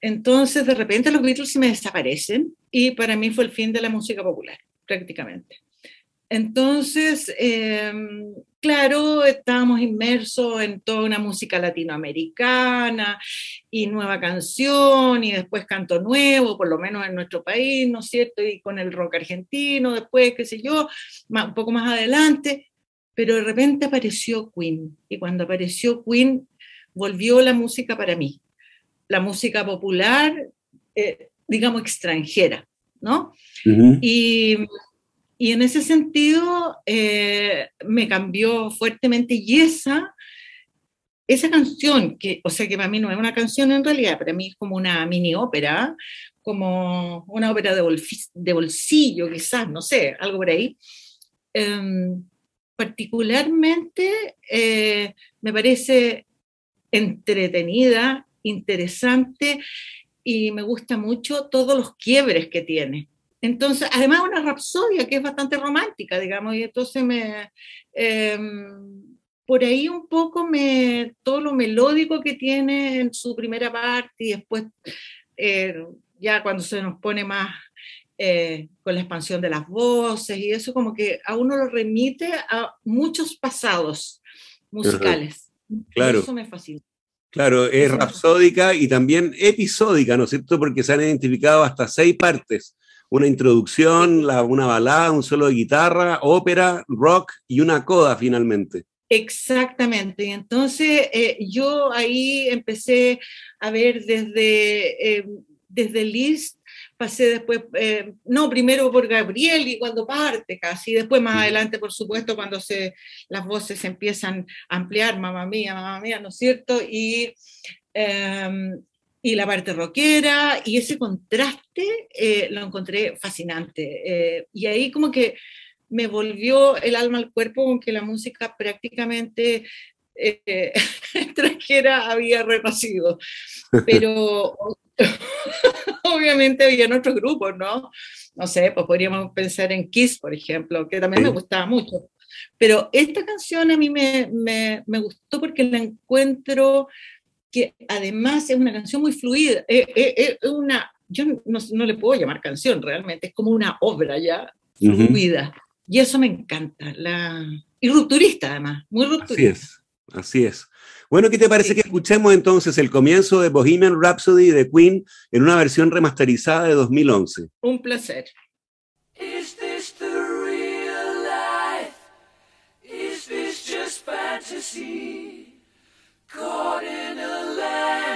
Entonces, 0.00 0.66
de 0.66 0.74
repente 0.74 1.10
los 1.10 1.22
Beatles 1.22 1.52
se 1.52 1.58
me 1.58 1.68
desaparecen 1.68 2.54
y 2.70 2.90
para 2.92 3.16
mí 3.16 3.30
fue 3.30 3.44
el 3.44 3.50
fin 3.50 3.72
de 3.72 3.80
la 3.80 3.88
música 3.88 4.22
popular, 4.22 4.58
prácticamente. 4.86 5.60
Entonces, 6.34 7.30
em, 7.36 8.32
claro, 8.58 9.22
estábamos 9.22 9.82
inmersos 9.82 10.62
en 10.62 10.80
toda 10.80 11.04
una 11.04 11.18
música 11.18 11.58
latinoamericana 11.58 13.20
y 13.70 13.86
nueva 13.86 14.18
canción 14.18 15.22
y 15.22 15.32
después 15.32 15.66
canto 15.66 16.00
nuevo, 16.00 16.56
por 16.56 16.68
lo 16.68 16.78
menos 16.78 17.06
en 17.06 17.16
nuestro 17.16 17.44
país, 17.44 17.86
¿no 17.86 17.98
es 17.98 18.06
cierto? 18.06 18.42
Y 18.42 18.62
con 18.62 18.78
el 18.78 18.94
rock 18.94 19.16
argentino, 19.16 19.92
después, 19.92 20.32
qué 20.34 20.46
sé 20.46 20.62
yo, 20.62 20.88
un 21.28 21.52
poco 21.52 21.70
más 21.70 21.92
adelante, 21.92 22.70
pero 23.12 23.34
de 23.34 23.42
repente 23.42 23.84
apareció 23.84 24.50
Queen 24.58 24.96
y 25.10 25.18
cuando 25.18 25.44
apareció 25.44 26.02
Queen 26.02 26.48
volvió 26.94 27.42
la 27.42 27.52
música 27.52 27.94
para 27.94 28.16
mí, 28.16 28.40
la 29.06 29.20
música 29.20 29.66
popular, 29.66 30.32
eh, 30.94 31.28
digamos, 31.46 31.82
extranjera, 31.82 32.66
¿no? 33.02 33.34
Y 34.00 34.56
y 35.42 35.50
en 35.50 35.60
ese 35.60 35.82
sentido 35.82 36.76
eh, 36.86 37.66
me 37.84 38.06
cambió 38.06 38.70
fuertemente 38.70 39.34
y 39.34 39.60
esa, 39.60 40.14
esa 41.26 41.50
canción, 41.50 42.16
que, 42.16 42.40
o 42.44 42.48
sea 42.48 42.68
que 42.68 42.76
para 42.76 42.88
mí 42.88 43.00
no 43.00 43.10
es 43.10 43.18
una 43.18 43.34
canción 43.34 43.72
en 43.72 43.82
realidad, 43.82 44.20
para 44.20 44.32
mí 44.32 44.50
es 44.50 44.54
como 44.54 44.76
una 44.76 45.04
mini 45.04 45.34
ópera, 45.34 45.96
como 46.42 47.24
una 47.26 47.50
ópera 47.50 47.74
de, 47.74 48.52
bolsillo 48.52 49.32
quizás, 49.32 49.68
no 49.68 49.82
sé, 49.82 50.14
algo 50.20 50.38
por 50.38 50.48
ahí. 50.48 50.78
Em, 51.52 52.22
particularmente 52.76 54.36
eh, 54.48 55.12
me 55.40 55.52
parece 55.52 56.24
entretenida, 56.92 58.28
interesante 58.44 59.58
y 60.22 60.52
me 60.52 60.62
gusta 60.62 60.96
mucho 60.96 61.48
todos 61.48 61.76
los 61.76 61.96
quiebres 61.96 62.46
que 62.46 62.62
tiene. 62.62 63.08
Entonces, 63.42 63.88
además 63.92 64.20
una 64.20 64.40
rapsodia 64.40 65.06
que 65.06 65.16
es 65.16 65.22
bastante 65.22 65.56
romántica, 65.56 66.18
digamos, 66.20 66.54
y 66.54 66.62
entonces 66.62 67.02
me, 67.02 67.50
em, 67.92 69.18
por 69.44 69.64
ahí 69.64 69.88
un 69.88 70.06
poco 70.06 70.46
me, 70.46 71.16
todo 71.24 71.40
lo 71.40 71.52
melódico 71.52 72.20
que 72.20 72.34
tiene 72.34 73.00
en 73.00 73.12
su 73.12 73.34
primera 73.34 73.72
parte 73.72 74.14
y 74.18 74.30
después 74.30 74.64
eh, 75.36 75.74
ya 76.20 76.40
cuando 76.44 76.62
se 76.62 76.80
nos 76.80 77.00
pone 77.00 77.24
más 77.24 77.52
eh, 78.16 78.68
con 78.84 78.94
la 78.94 79.00
expansión 79.00 79.40
de 79.40 79.50
las 79.50 79.66
voces 79.66 80.38
y 80.38 80.52
eso 80.52 80.72
como 80.72 80.94
que 80.94 81.18
a 81.26 81.36
uno 81.36 81.56
lo 81.56 81.68
remite 81.68 82.32
a 82.48 82.72
muchos 82.84 83.36
pasados 83.36 84.22
musicales. 84.70 85.50
Claro. 85.90 86.20
eso 86.20 86.32
me 86.32 86.46
fascina. 86.46 86.80
Claro, 87.30 87.64
es 87.64 87.90
rapsódica 87.90 88.72
y 88.74 88.86
también 88.86 89.34
episódica, 89.36 90.16
¿no 90.16 90.24
es 90.24 90.30
cierto? 90.30 90.58
Porque 90.60 90.84
se 90.84 90.92
han 90.92 91.00
identificado 91.00 91.64
hasta 91.64 91.88
seis 91.88 92.14
partes 92.16 92.76
una 93.12 93.26
introducción, 93.26 94.24
una 94.24 94.64
balada, 94.64 95.12
un 95.12 95.22
solo 95.22 95.48
de 95.48 95.52
guitarra, 95.52 96.20
ópera, 96.22 96.82
rock 96.88 97.32
y 97.46 97.60
una 97.60 97.84
coda 97.84 98.16
finalmente. 98.16 98.84
Exactamente. 99.06 100.30
Entonces 100.30 101.10
eh, 101.12 101.36
yo 101.38 101.92
ahí 101.92 102.48
empecé 102.48 103.20
a 103.60 103.70
ver 103.70 104.06
desde, 104.06 105.18
eh, 105.18 105.26
desde 105.68 106.04
Liszt 106.04 106.58
pasé 106.96 107.26
después, 107.26 107.60
eh, 107.74 108.14
no, 108.24 108.48
primero 108.48 108.90
por 108.90 109.06
Gabriel 109.06 109.68
y 109.68 109.78
cuando 109.78 110.06
parte 110.06 110.58
casi, 110.58 110.94
después 110.94 111.20
más 111.20 111.36
adelante, 111.36 111.78
por 111.78 111.92
supuesto, 111.92 112.34
cuando 112.34 112.60
se, 112.60 112.94
las 113.28 113.44
voces 113.44 113.84
empiezan 113.84 114.46
a 114.70 114.76
ampliar, 114.76 115.20
mamá 115.20 115.44
mía, 115.44 115.74
mamá 115.74 116.00
mía, 116.00 116.18
¿no 116.18 116.28
es 116.28 116.38
cierto? 116.38 116.80
Y, 116.80 117.34
em, 117.92 118.80
y 119.22 119.36
la 119.36 119.46
parte 119.46 119.72
rockera, 119.72 120.60
y 120.64 120.76
ese 120.76 120.98
contraste 120.98 122.08
eh, 122.12 122.48
lo 122.50 122.64
encontré 122.64 123.16
fascinante. 123.16 124.02
Eh, 124.04 124.46
y 124.52 124.66
ahí 124.66 124.90
como 124.90 125.12
que 125.12 125.36
me 125.88 126.08
volvió 126.08 126.76
el 126.76 126.96
alma 126.96 127.18
al 127.18 127.32
cuerpo, 127.32 127.62
aunque 127.62 127.92
la 127.92 128.02
música 128.02 128.56
prácticamente 128.58 129.64
extranjera 131.14 132.10
había 132.10 132.42
renacido. 132.42 133.18
Pero 133.86 134.56
obviamente 136.04 136.64
había 136.64 136.86
en 136.86 136.92
otros 136.94 137.14
grupos, 137.14 137.56
¿no? 137.56 137.90
No 138.34 138.46
sé, 138.46 138.72
pues 138.72 138.86
podríamos 138.86 139.32
pensar 139.32 139.70
en 139.72 139.90
Kiss, 139.90 140.18
por 140.18 140.34
ejemplo, 140.34 140.88
que 140.88 141.00
también 141.00 141.22
me 141.22 141.28
gustaba 141.28 141.66
mucho. 141.66 142.08
Pero 142.58 142.88
esta 142.92 143.24
canción 143.24 143.70
a 143.70 143.76
mí 143.76 143.90
me, 143.90 144.28
me, 144.32 144.82
me 144.86 144.98
gustó 144.98 145.38
porque 145.38 145.64
la 145.64 145.78
encuentro 145.78 146.88
que 147.52 147.76
además 147.86 148.48
es 148.50 148.56
una 148.56 148.72
canción 148.72 149.02
muy 149.02 149.12
fluida, 149.12 149.64
es, 149.68 150.38
una, 150.42 150.90
yo 151.06 151.26
no, 151.26 151.58
no, 151.72 151.84
le 151.84 151.94
puedo 151.94 152.18
llamar 152.18 152.40
canción 152.40 152.80
realmente, 152.82 153.28
es 153.28 153.34
como 153.34 153.50
una 153.50 153.76
obra 153.80 154.18
ya 154.18 154.52
fluida. 154.74 155.54
Y 155.86 156.00
eso 156.00 156.18
me 156.18 156.26
encanta, 156.26 156.92
la, 156.96 157.44
y 157.78 157.88
rupturista 157.90 158.50
además, 158.50 158.84
muy 158.88 159.06
rupturista. 159.06 159.34
Así 159.34 159.46
es, 159.46 159.82
así 160.14 160.44
es. 160.46 160.66
Bueno, 161.10 161.28
¿qué 161.28 161.36
te 161.36 161.48
parece 161.48 161.74
que 161.74 161.82
escuchemos 161.82 162.32
entonces 162.32 162.78
el 162.78 162.88
comienzo 162.88 163.42
de 163.42 163.50
Bohemian 163.50 164.00
Rhapsody 164.02 164.50
de 164.50 164.70
Queen 164.70 165.04
en 165.30 165.42
una 165.42 165.56
versión 165.56 165.90
remasterizada 165.90 166.68
de 166.68 166.74
2011? 166.74 167.48
Un 167.60 167.82
placer. 167.82 168.24
Is 169.14 169.54
this 169.56 169.92
the 169.98 170.06
real 170.06 171.22
life? 171.22 171.94
Is 172.82 173.26
this 173.26 173.66
just 173.66 174.06
fantasy? 174.06 175.60
Caught 176.28 176.84
in 176.84 177.01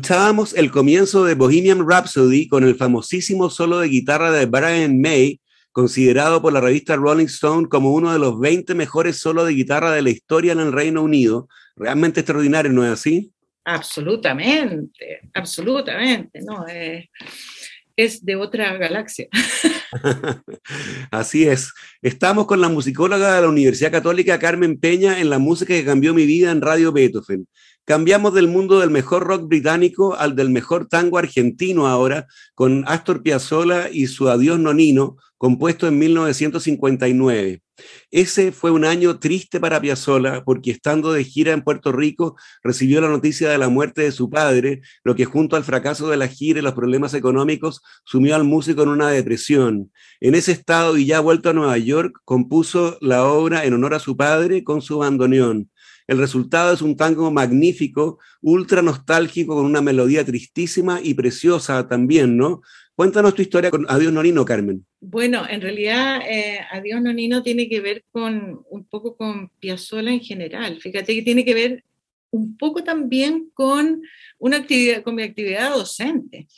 Escuchábamos 0.00 0.54
el 0.54 0.70
comienzo 0.70 1.26
de 1.26 1.34
Bohemian 1.34 1.86
Rhapsody 1.86 2.48
con 2.48 2.64
el 2.64 2.74
famosísimo 2.74 3.50
solo 3.50 3.80
de 3.80 3.88
guitarra 3.88 4.30
de 4.30 4.46
Brian 4.46 4.98
May, 4.98 5.42
considerado 5.72 6.40
por 6.40 6.54
la 6.54 6.62
revista 6.62 6.96
Rolling 6.96 7.26
Stone 7.26 7.68
como 7.68 7.92
uno 7.92 8.10
de 8.10 8.18
los 8.18 8.40
20 8.40 8.74
mejores 8.74 9.18
solos 9.18 9.46
de 9.46 9.52
guitarra 9.52 9.92
de 9.92 10.00
la 10.00 10.08
historia 10.08 10.52
en 10.52 10.60
el 10.60 10.72
Reino 10.72 11.02
Unido. 11.02 11.48
Realmente 11.76 12.20
extraordinario, 12.20 12.72
¿no 12.72 12.82
es 12.82 12.92
así? 12.92 13.30
Absolutamente, 13.62 15.20
absolutamente, 15.34 16.40
¿no? 16.40 16.66
Eh, 16.66 17.10
es 17.94 18.24
de 18.24 18.36
otra 18.36 18.78
galaxia. 18.78 19.28
Así 21.10 21.46
es. 21.46 21.72
Estamos 22.00 22.46
con 22.46 22.60
la 22.60 22.70
musicóloga 22.70 23.34
de 23.34 23.42
la 23.42 23.48
Universidad 23.48 23.90
Católica 23.90 24.38
Carmen 24.38 24.80
Peña 24.80 25.20
en 25.20 25.28
la 25.28 25.38
música 25.38 25.74
que 25.74 25.84
cambió 25.84 26.14
mi 26.14 26.24
vida 26.24 26.50
en 26.50 26.62
Radio 26.62 26.92
Beethoven. 26.92 27.46
Cambiamos 27.84 28.34
del 28.34 28.46
mundo 28.46 28.80
del 28.80 28.90
mejor 28.90 29.24
rock 29.24 29.48
británico 29.48 30.14
al 30.14 30.36
del 30.36 30.50
mejor 30.50 30.86
tango 30.86 31.18
argentino 31.18 31.86
ahora, 31.88 32.26
con 32.54 32.84
Astor 32.86 33.22
Piazzolla 33.22 33.90
y 33.90 34.06
su 34.06 34.28
Adiós 34.28 34.58
Nonino, 34.58 35.16
compuesto 35.38 35.88
en 35.88 35.98
1959. 35.98 37.62
Ese 38.10 38.52
fue 38.52 38.70
un 38.70 38.84
año 38.84 39.18
triste 39.18 39.58
para 39.58 39.80
Piazzolla 39.80 40.44
porque 40.44 40.70
estando 40.70 41.12
de 41.12 41.24
gira 41.24 41.52
en 41.52 41.62
Puerto 41.62 41.92
Rico 41.92 42.36
recibió 42.62 43.00
la 43.00 43.08
noticia 43.08 43.48
de 43.48 43.58
la 43.58 43.68
muerte 43.68 44.02
de 44.02 44.12
su 44.12 44.28
padre, 44.28 44.82
lo 45.02 45.14
que 45.14 45.24
junto 45.24 45.56
al 45.56 45.64
fracaso 45.64 46.08
de 46.10 46.16
la 46.16 46.28
gira 46.28 46.58
y 46.58 46.62
los 46.62 46.74
problemas 46.74 47.14
económicos 47.14 47.82
sumió 48.04 48.36
al 48.36 48.44
músico 48.44 48.82
en 48.82 48.90
una 48.90 49.08
depresión. 49.08 49.90
En 50.20 50.34
ese 50.34 50.52
estado 50.52 50.98
y 50.98 51.06
ya 51.06 51.20
vuelto 51.20 51.50
a 51.50 51.54
Nueva 51.54 51.78
York, 51.78 52.20
compuso 52.24 52.98
la 53.00 53.24
obra 53.24 53.64
en 53.64 53.74
honor 53.74 53.94
a 53.94 53.98
su 53.98 54.16
padre 54.16 54.62
con 54.62 54.82
su 54.82 54.98
bandoneón. 54.98 55.69
El 56.10 56.18
resultado 56.18 56.74
es 56.74 56.82
un 56.82 56.96
tango 56.96 57.30
magnífico, 57.30 58.18
ultra 58.42 58.82
nostálgico, 58.82 59.54
con 59.54 59.64
una 59.64 59.80
melodía 59.80 60.24
tristísima 60.24 60.98
y 61.00 61.14
preciosa 61.14 61.86
también, 61.86 62.36
¿no? 62.36 62.62
Cuéntanos 62.96 63.32
tu 63.32 63.42
historia 63.42 63.70
con 63.70 63.86
Adiós 63.88 64.12
Nonino, 64.12 64.44
Carmen. 64.44 64.84
Bueno, 65.00 65.44
en 65.48 65.60
realidad 65.60 66.20
eh, 66.28 66.58
Adiós 66.72 67.00
Nonino 67.00 67.44
tiene 67.44 67.68
que 67.68 67.80
ver 67.80 68.02
con 68.10 68.60
un 68.68 68.84
poco 68.86 69.16
con 69.16 69.50
Piazzolla 69.60 70.10
en 70.10 70.18
general. 70.18 70.80
Fíjate 70.80 71.14
que 71.14 71.22
tiene 71.22 71.44
que 71.44 71.54
ver 71.54 71.84
un 72.32 72.56
poco 72.56 72.82
también 72.82 73.48
con 73.54 74.02
una 74.40 74.56
actividad, 74.56 75.04
con 75.04 75.14
mi 75.14 75.22
actividad 75.22 75.70
docente. 75.76 76.48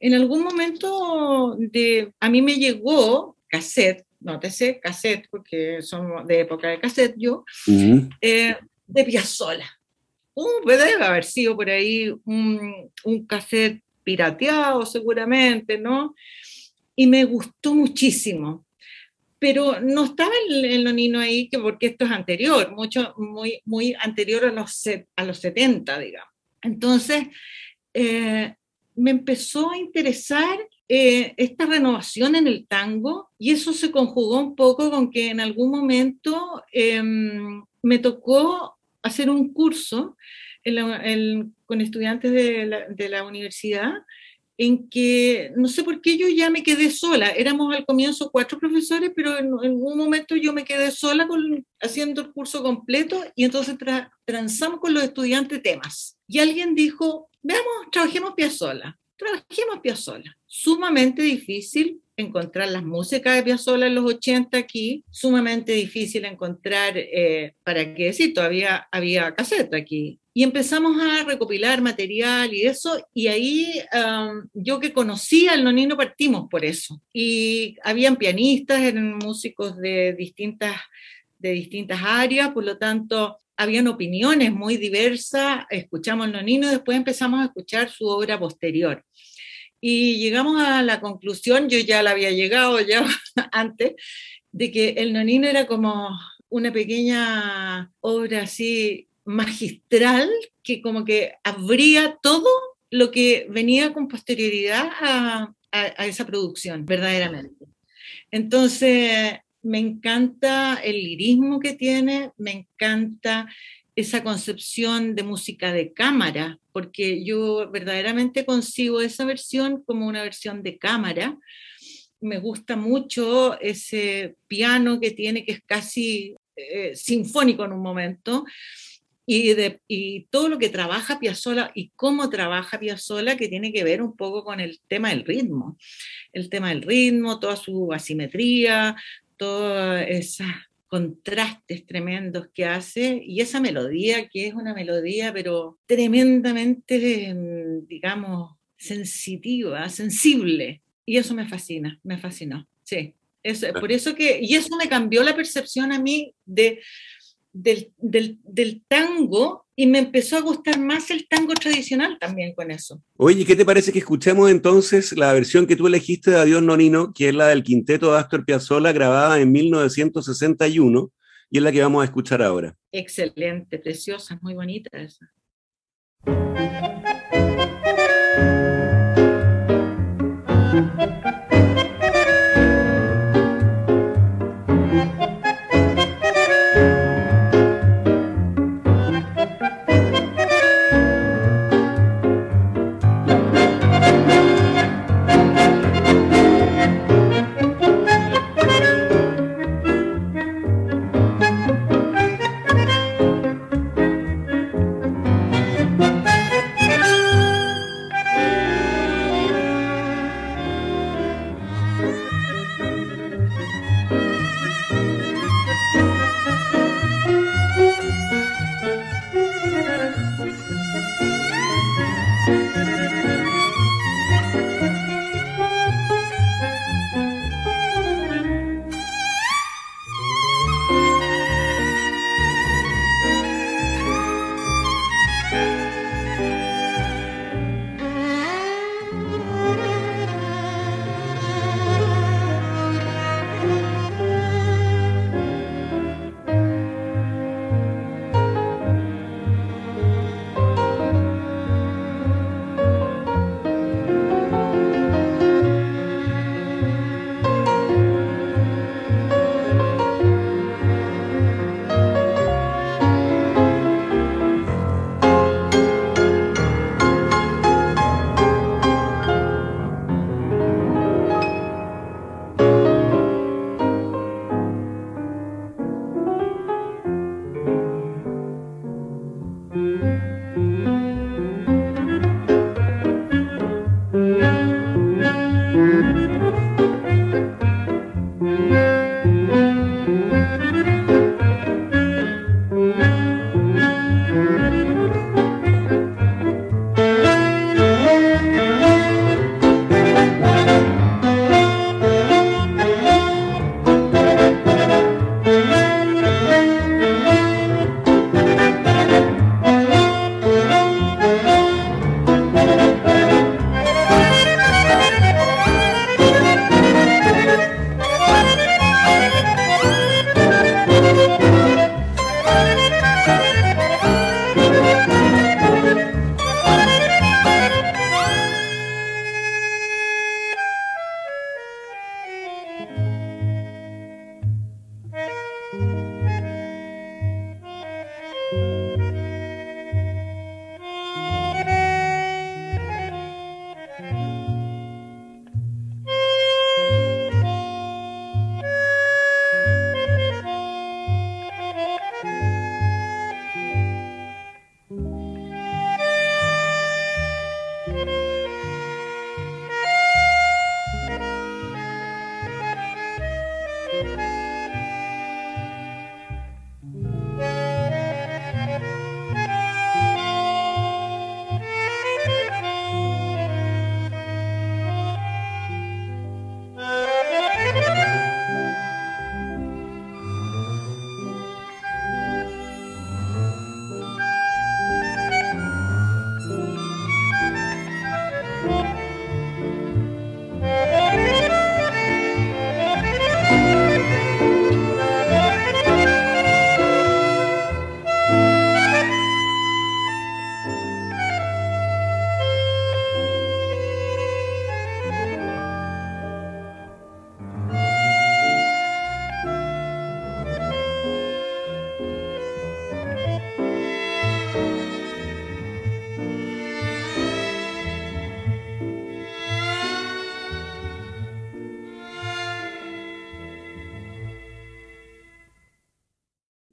En 0.00 0.12
algún 0.12 0.44
momento 0.44 1.56
de, 1.58 2.12
a 2.20 2.28
mí 2.28 2.42
me 2.42 2.56
llegó 2.56 3.38
cassette, 3.48 4.04
nótese, 4.20 4.80
cassette, 4.80 5.28
porque 5.30 5.80
somos 5.80 6.26
de 6.26 6.40
época 6.40 6.68
de 6.68 6.78
cassette 6.78 7.14
yo, 7.16 7.42
Uh 7.66 7.72
-huh. 7.72 8.10
eh, 8.20 8.54
de 8.92 9.04
Piazzolla. 9.04 9.70
Uh, 10.34 10.66
debe 10.66 11.04
haber 11.04 11.24
sido 11.24 11.56
por 11.56 11.68
ahí 11.68 12.12
un, 12.24 12.90
un 13.04 13.26
cassette 13.26 13.82
pirateado 14.02 14.84
seguramente, 14.86 15.78
¿no? 15.78 16.14
Y 16.96 17.06
me 17.06 17.24
gustó 17.24 17.74
muchísimo. 17.74 18.64
Pero 19.38 19.80
no 19.80 20.04
estaba 20.04 20.32
el, 20.48 20.64
el 20.64 20.84
nonino 20.84 21.18
ahí, 21.18 21.48
que 21.48 21.58
porque 21.58 21.86
esto 21.86 22.04
es 22.04 22.12
anterior, 22.12 22.72
mucho, 22.72 23.12
muy, 23.18 23.60
muy 23.64 23.94
anterior 24.00 24.44
a 24.44 24.52
los, 24.52 24.84
a 25.16 25.24
los 25.24 25.38
70, 25.38 25.98
digamos. 25.98 26.32
Entonces, 26.62 27.26
eh, 27.92 28.54
me 28.94 29.10
empezó 29.10 29.70
a 29.70 29.76
interesar 29.78 30.58
eh, 30.88 31.34
esta 31.36 31.66
renovación 31.66 32.36
en 32.36 32.46
el 32.46 32.66
tango 32.66 33.30
y 33.38 33.50
eso 33.50 33.72
se 33.72 33.90
conjugó 33.90 34.38
un 34.38 34.54
poco 34.54 34.90
con 34.90 35.10
que 35.10 35.30
en 35.30 35.40
algún 35.40 35.70
momento 35.70 36.62
eh, 36.72 37.02
me 37.82 37.98
tocó 37.98 38.76
hacer 39.02 39.30
un 39.30 39.52
curso 39.52 40.16
con 41.66 41.80
estudiantes 41.80 42.32
de 42.32 43.08
la, 43.08 43.24
universidad 43.24 43.92
en 44.58 44.88
que 44.88 45.50
no 45.56 45.66
sé 45.66 45.82
por 45.82 46.00
qué 46.00 46.16
yo 46.16 46.28
ya 46.28 46.50
me 46.50 46.62
quedé 46.62 46.90
sola. 46.90 47.30
Éramos 47.30 47.74
al 47.74 47.84
comienzo 47.84 48.30
cuatro 48.30 48.58
profesores, 48.58 49.10
pero 49.16 49.36
en, 49.38 49.46
en 49.62 49.72
un 49.72 49.98
momento 49.98 50.36
yo 50.36 50.52
me 50.52 50.64
quedé 50.64 50.90
sola 50.90 51.26
haciendo 51.80 52.22
el 52.22 52.32
curso 52.32 52.62
completo 52.62 53.24
y 53.34 53.44
entonces 53.44 53.76
tra, 53.76 54.12
transamos 54.24 54.78
con 54.78 54.94
los 54.94 55.02
estudiantes 55.02 55.62
temas. 55.62 56.16
Y 56.28 56.38
alguien 56.38 56.74
dijo, 56.74 57.28
veamos, 57.42 57.90
trabajemos 57.90 58.34
Piazzolla, 58.34 58.96
trabajemos 59.22 59.80
Piazzolla. 59.82 60.36
Sumamente 60.46 61.22
difícil 61.22 62.00
encontrar 62.16 62.70
las 62.70 62.84
músicas 62.84 63.36
de 63.36 63.42
Piazzolla 63.42 63.86
en 63.86 63.94
los 63.94 64.04
80 64.04 64.56
aquí, 64.56 65.04
sumamente 65.10 65.72
difícil 65.72 66.24
encontrar, 66.24 66.94
eh, 66.96 67.54
para 67.64 67.94
qué 67.94 68.06
decir, 68.06 68.34
todavía 68.34 68.86
había 68.90 69.34
cassette 69.34 69.74
aquí. 69.74 70.20
Y 70.34 70.42
empezamos 70.44 71.00
a 71.00 71.24
recopilar 71.24 71.82
material 71.82 72.54
y 72.54 72.62
eso, 72.62 72.98
y 73.12 73.26
ahí 73.26 73.70
um, 73.92 74.48
yo 74.54 74.80
que 74.80 74.92
conocía 74.92 75.52
al 75.52 75.64
nonino 75.64 75.96
partimos 75.96 76.48
por 76.50 76.64
eso. 76.64 77.02
Y 77.12 77.76
habían 77.84 78.16
pianistas, 78.16 78.80
eran 78.80 79.18
músicos 79.18 79.76
de 79.78 80.14
distintas, 80.14 80.76
de 81.38 81.52
distintas 81.52 82.00
áreas, 82.02 82.50
por 82.52 82.64
lo 82.64 82.78
tanto, 82.78 83.36
habían 83.56 83.88
opiniones 83.88 84.52
muy 84.52 84.76
diversas, 84.76 85.64
escuchamos 85.70 86.30
nonino 86.30 86.70
después 86.70 86.96
empezamos 86.96 87.40
a 87.40 87.44
escuchar 87.44 87.90
su 87.90 88.06
obra 88.06 88.38
posterior. 88.38 89.04
Y 89.80 90.18
llegamos 90.18 90.62
a 90.62 90.82
la 90.82 91.00
conclusión, 91.00 91.68
yo 91.68 91.78
ya 91.78 92.02
la 92.02 92.12
había 92.12 92.30
llegado 92.30 92.80
ya 92.80 93.04
antes, 93.52 93.94
de 94.52 94.70
que 94.70 94.90
el 94.90 95.12
nonino 95.12 95.48
era 95.48 95.66
como 95.66 96.10
una 96.48 96.72
pequeña 96.72 97.90
obra 98.00 98.42
así 98.42 99.08
magistral 99.24 100.30
que 100.62 100.82
como 100.82 101.04
que 101.04 101.34
abría 101.42 102.18
todo 102.22 102.48
lo 102.90 103.10
que 103.10 103.46
venía 103.48 103.92
con 103.92 104.08
posterioridad 104.08 104.88
a, 105.00 105.54
a 105.72 106.06
esa 106.06 106.26
producción, 106.26 106.84
verdaderamente. 106.84 107.66
Entonces, 108.30 109.38
me 109.62 109.78
encanta 109.78 110.76
el 110.82 110.96
lirismo 110.96 111.60
que 111.60 111.74
tiene, 111.74 112.32
me 112.36 112.50
encanta 112.52 113.48
esa 113.94 114.24
concepción 114.24 115.14
de 115.14 115.22
música 115.22 115.72
de 115.72 115.92
cámara, 115.92 116.58
porque 116.72 117.24
yo 117.24 117.70
verdaderamente 117.70 118.44
concibo 118.44 119.00
esa 119.00 119.24
versión 119.24 119.82
como 119.84 120.06
una 120.06 120.22
versión 120.22 120.62
de 120.62 120.78
cámara. 120.78 121.38
Me 122.20 122.38
gusta 122.38 122.76
mucho 122.76 123.60
ese 123.60 124.36
piano 124.46 124.98
que 124.98 125.10
tiene, 125.10 125.44
que 125.44 125.52
es 125.52 125.60
casi 125.66 126.34
eh, 126.56 126.96
sinfónico 126.96 127.64
en 127.64 127.72
un 127.72 127.82
momento, 127.82 128.44
y, 129.24 129.54
de, 129.54 129.80
y, 129.86 130.26
todo 130.30 130.48
lo 130.48 130.58
que 130.58 130.68
trabaja 130.68 131.20
Piazzolla 131.20 131.70
y 131.74 131.90
cómo 131.94 132.28
trabaja 132.28 132.80
Piazzolla, 132.80 133.36
que 133.36 133.48
tiene 133.48 133.72
que 133.72 133.84
ver 133.84 134.02
un 134.02 134.16
poco 134.16 134.42
con 134.42 134.58
el 134.58 134.80
tema 134.88 135.10
del 135.10 135.24
ritmo. 135.24 135.78
El 136.32 136.48
tema 136.48 136.70
del 136.70 136.82
ritmo, 136.82 137.38
toda 137.38 137.56
su 137.56 137.92
asimetría, 137.92 138.96
todas 139.42 140.06
esas 140.08 140.54
contrastes 140.86 141.84
tremendos 141.84 142.46
que 142.54 142.64
hace 142.64 143.20
y 143.26 143.40
esa 143.40 143.58
melodía 143.58 144.28
que 144.28 144.46
es 144.46 144.54
una 144.54 144.72
melodía 144.72 145.32
pero 145.32 145.80
tremendamente, 145.84 147.34
digamos, 147.88 148.56
sensitiva, 148.76 149.88
sensible. 149.88 150.80
Y 151.04 151.16
eso 151.16 151.34
me 151.34 151.48
fascina, 151.48 151.98
me 152.04 152.18
fascinó. 152.18 152.68
Sí, 152.84 153.14
es, 153.42 153.64
por 153.80 153.90
eso 153.90 154.14
que, 154.14 154.38
y 154.40 154.54
eso 154.54 154.76
me 154.76 154.88
cambió 154.88 155.24
la 155.24 155.34
percepción 155.34 155.90
a 155.90 155.98
mí 155.98 156.32
de, 156.44 156.80
del, 157.52 157.90
del, 157.98 158.38
del, 158.44 158.82
tango 158.86 159.61
y 159.74 159.86
me 159.86 159.98
empezó 159.98 160.36
a 160.36 160.40
gustar 160.40 160.78
más 160.78 161.10
el 161.10 161.26
tango 161.28 161.54
tradicional 161.54 162.18
también 162.20 162.54
con 162.54 162.70
eso. 162.70 163.02
Oye, 163.16 163.44
¿qué 163.44 163.56
te 163.56 163.64
parece 163.64 163.92
que 163.92 164.00
escuchemos 164.00 164.50
entonces 164.50 165.16
la 165.16 165.32
versión 165.32 165.66
que 165.66 165.76
tú 165.76 165.86
elegiste 165.86 166.30
de 166.30 166.40
Adiós 166.40 166.62
Nonino, 166.62 167.12
que 167.12 167.28
es 167.28 167.34
la 167.34 167.48
del 167.48 167.62
quinteto 167.62 168.12
de 168.12 168.18
Astor 168.18 168.44
Piazzolla 168.44 168.92
grabada 168.92 169.40
en 169.40 169.50
1961 169.52 171.10
y 171.50 171.58
es 171.58 171.62
la 171.62 171.72
que 171.72 171.82
vamos 171.82 172.02
a 172.02 172.04
escuchar 172.04 172.42
ahora? 172.42 172.76
Excelente, 172.92 173.78
preciosa, 173.78 174.38
muy 174.42 174.54
bonita 174.54 174.90
esa. 174.98 175.32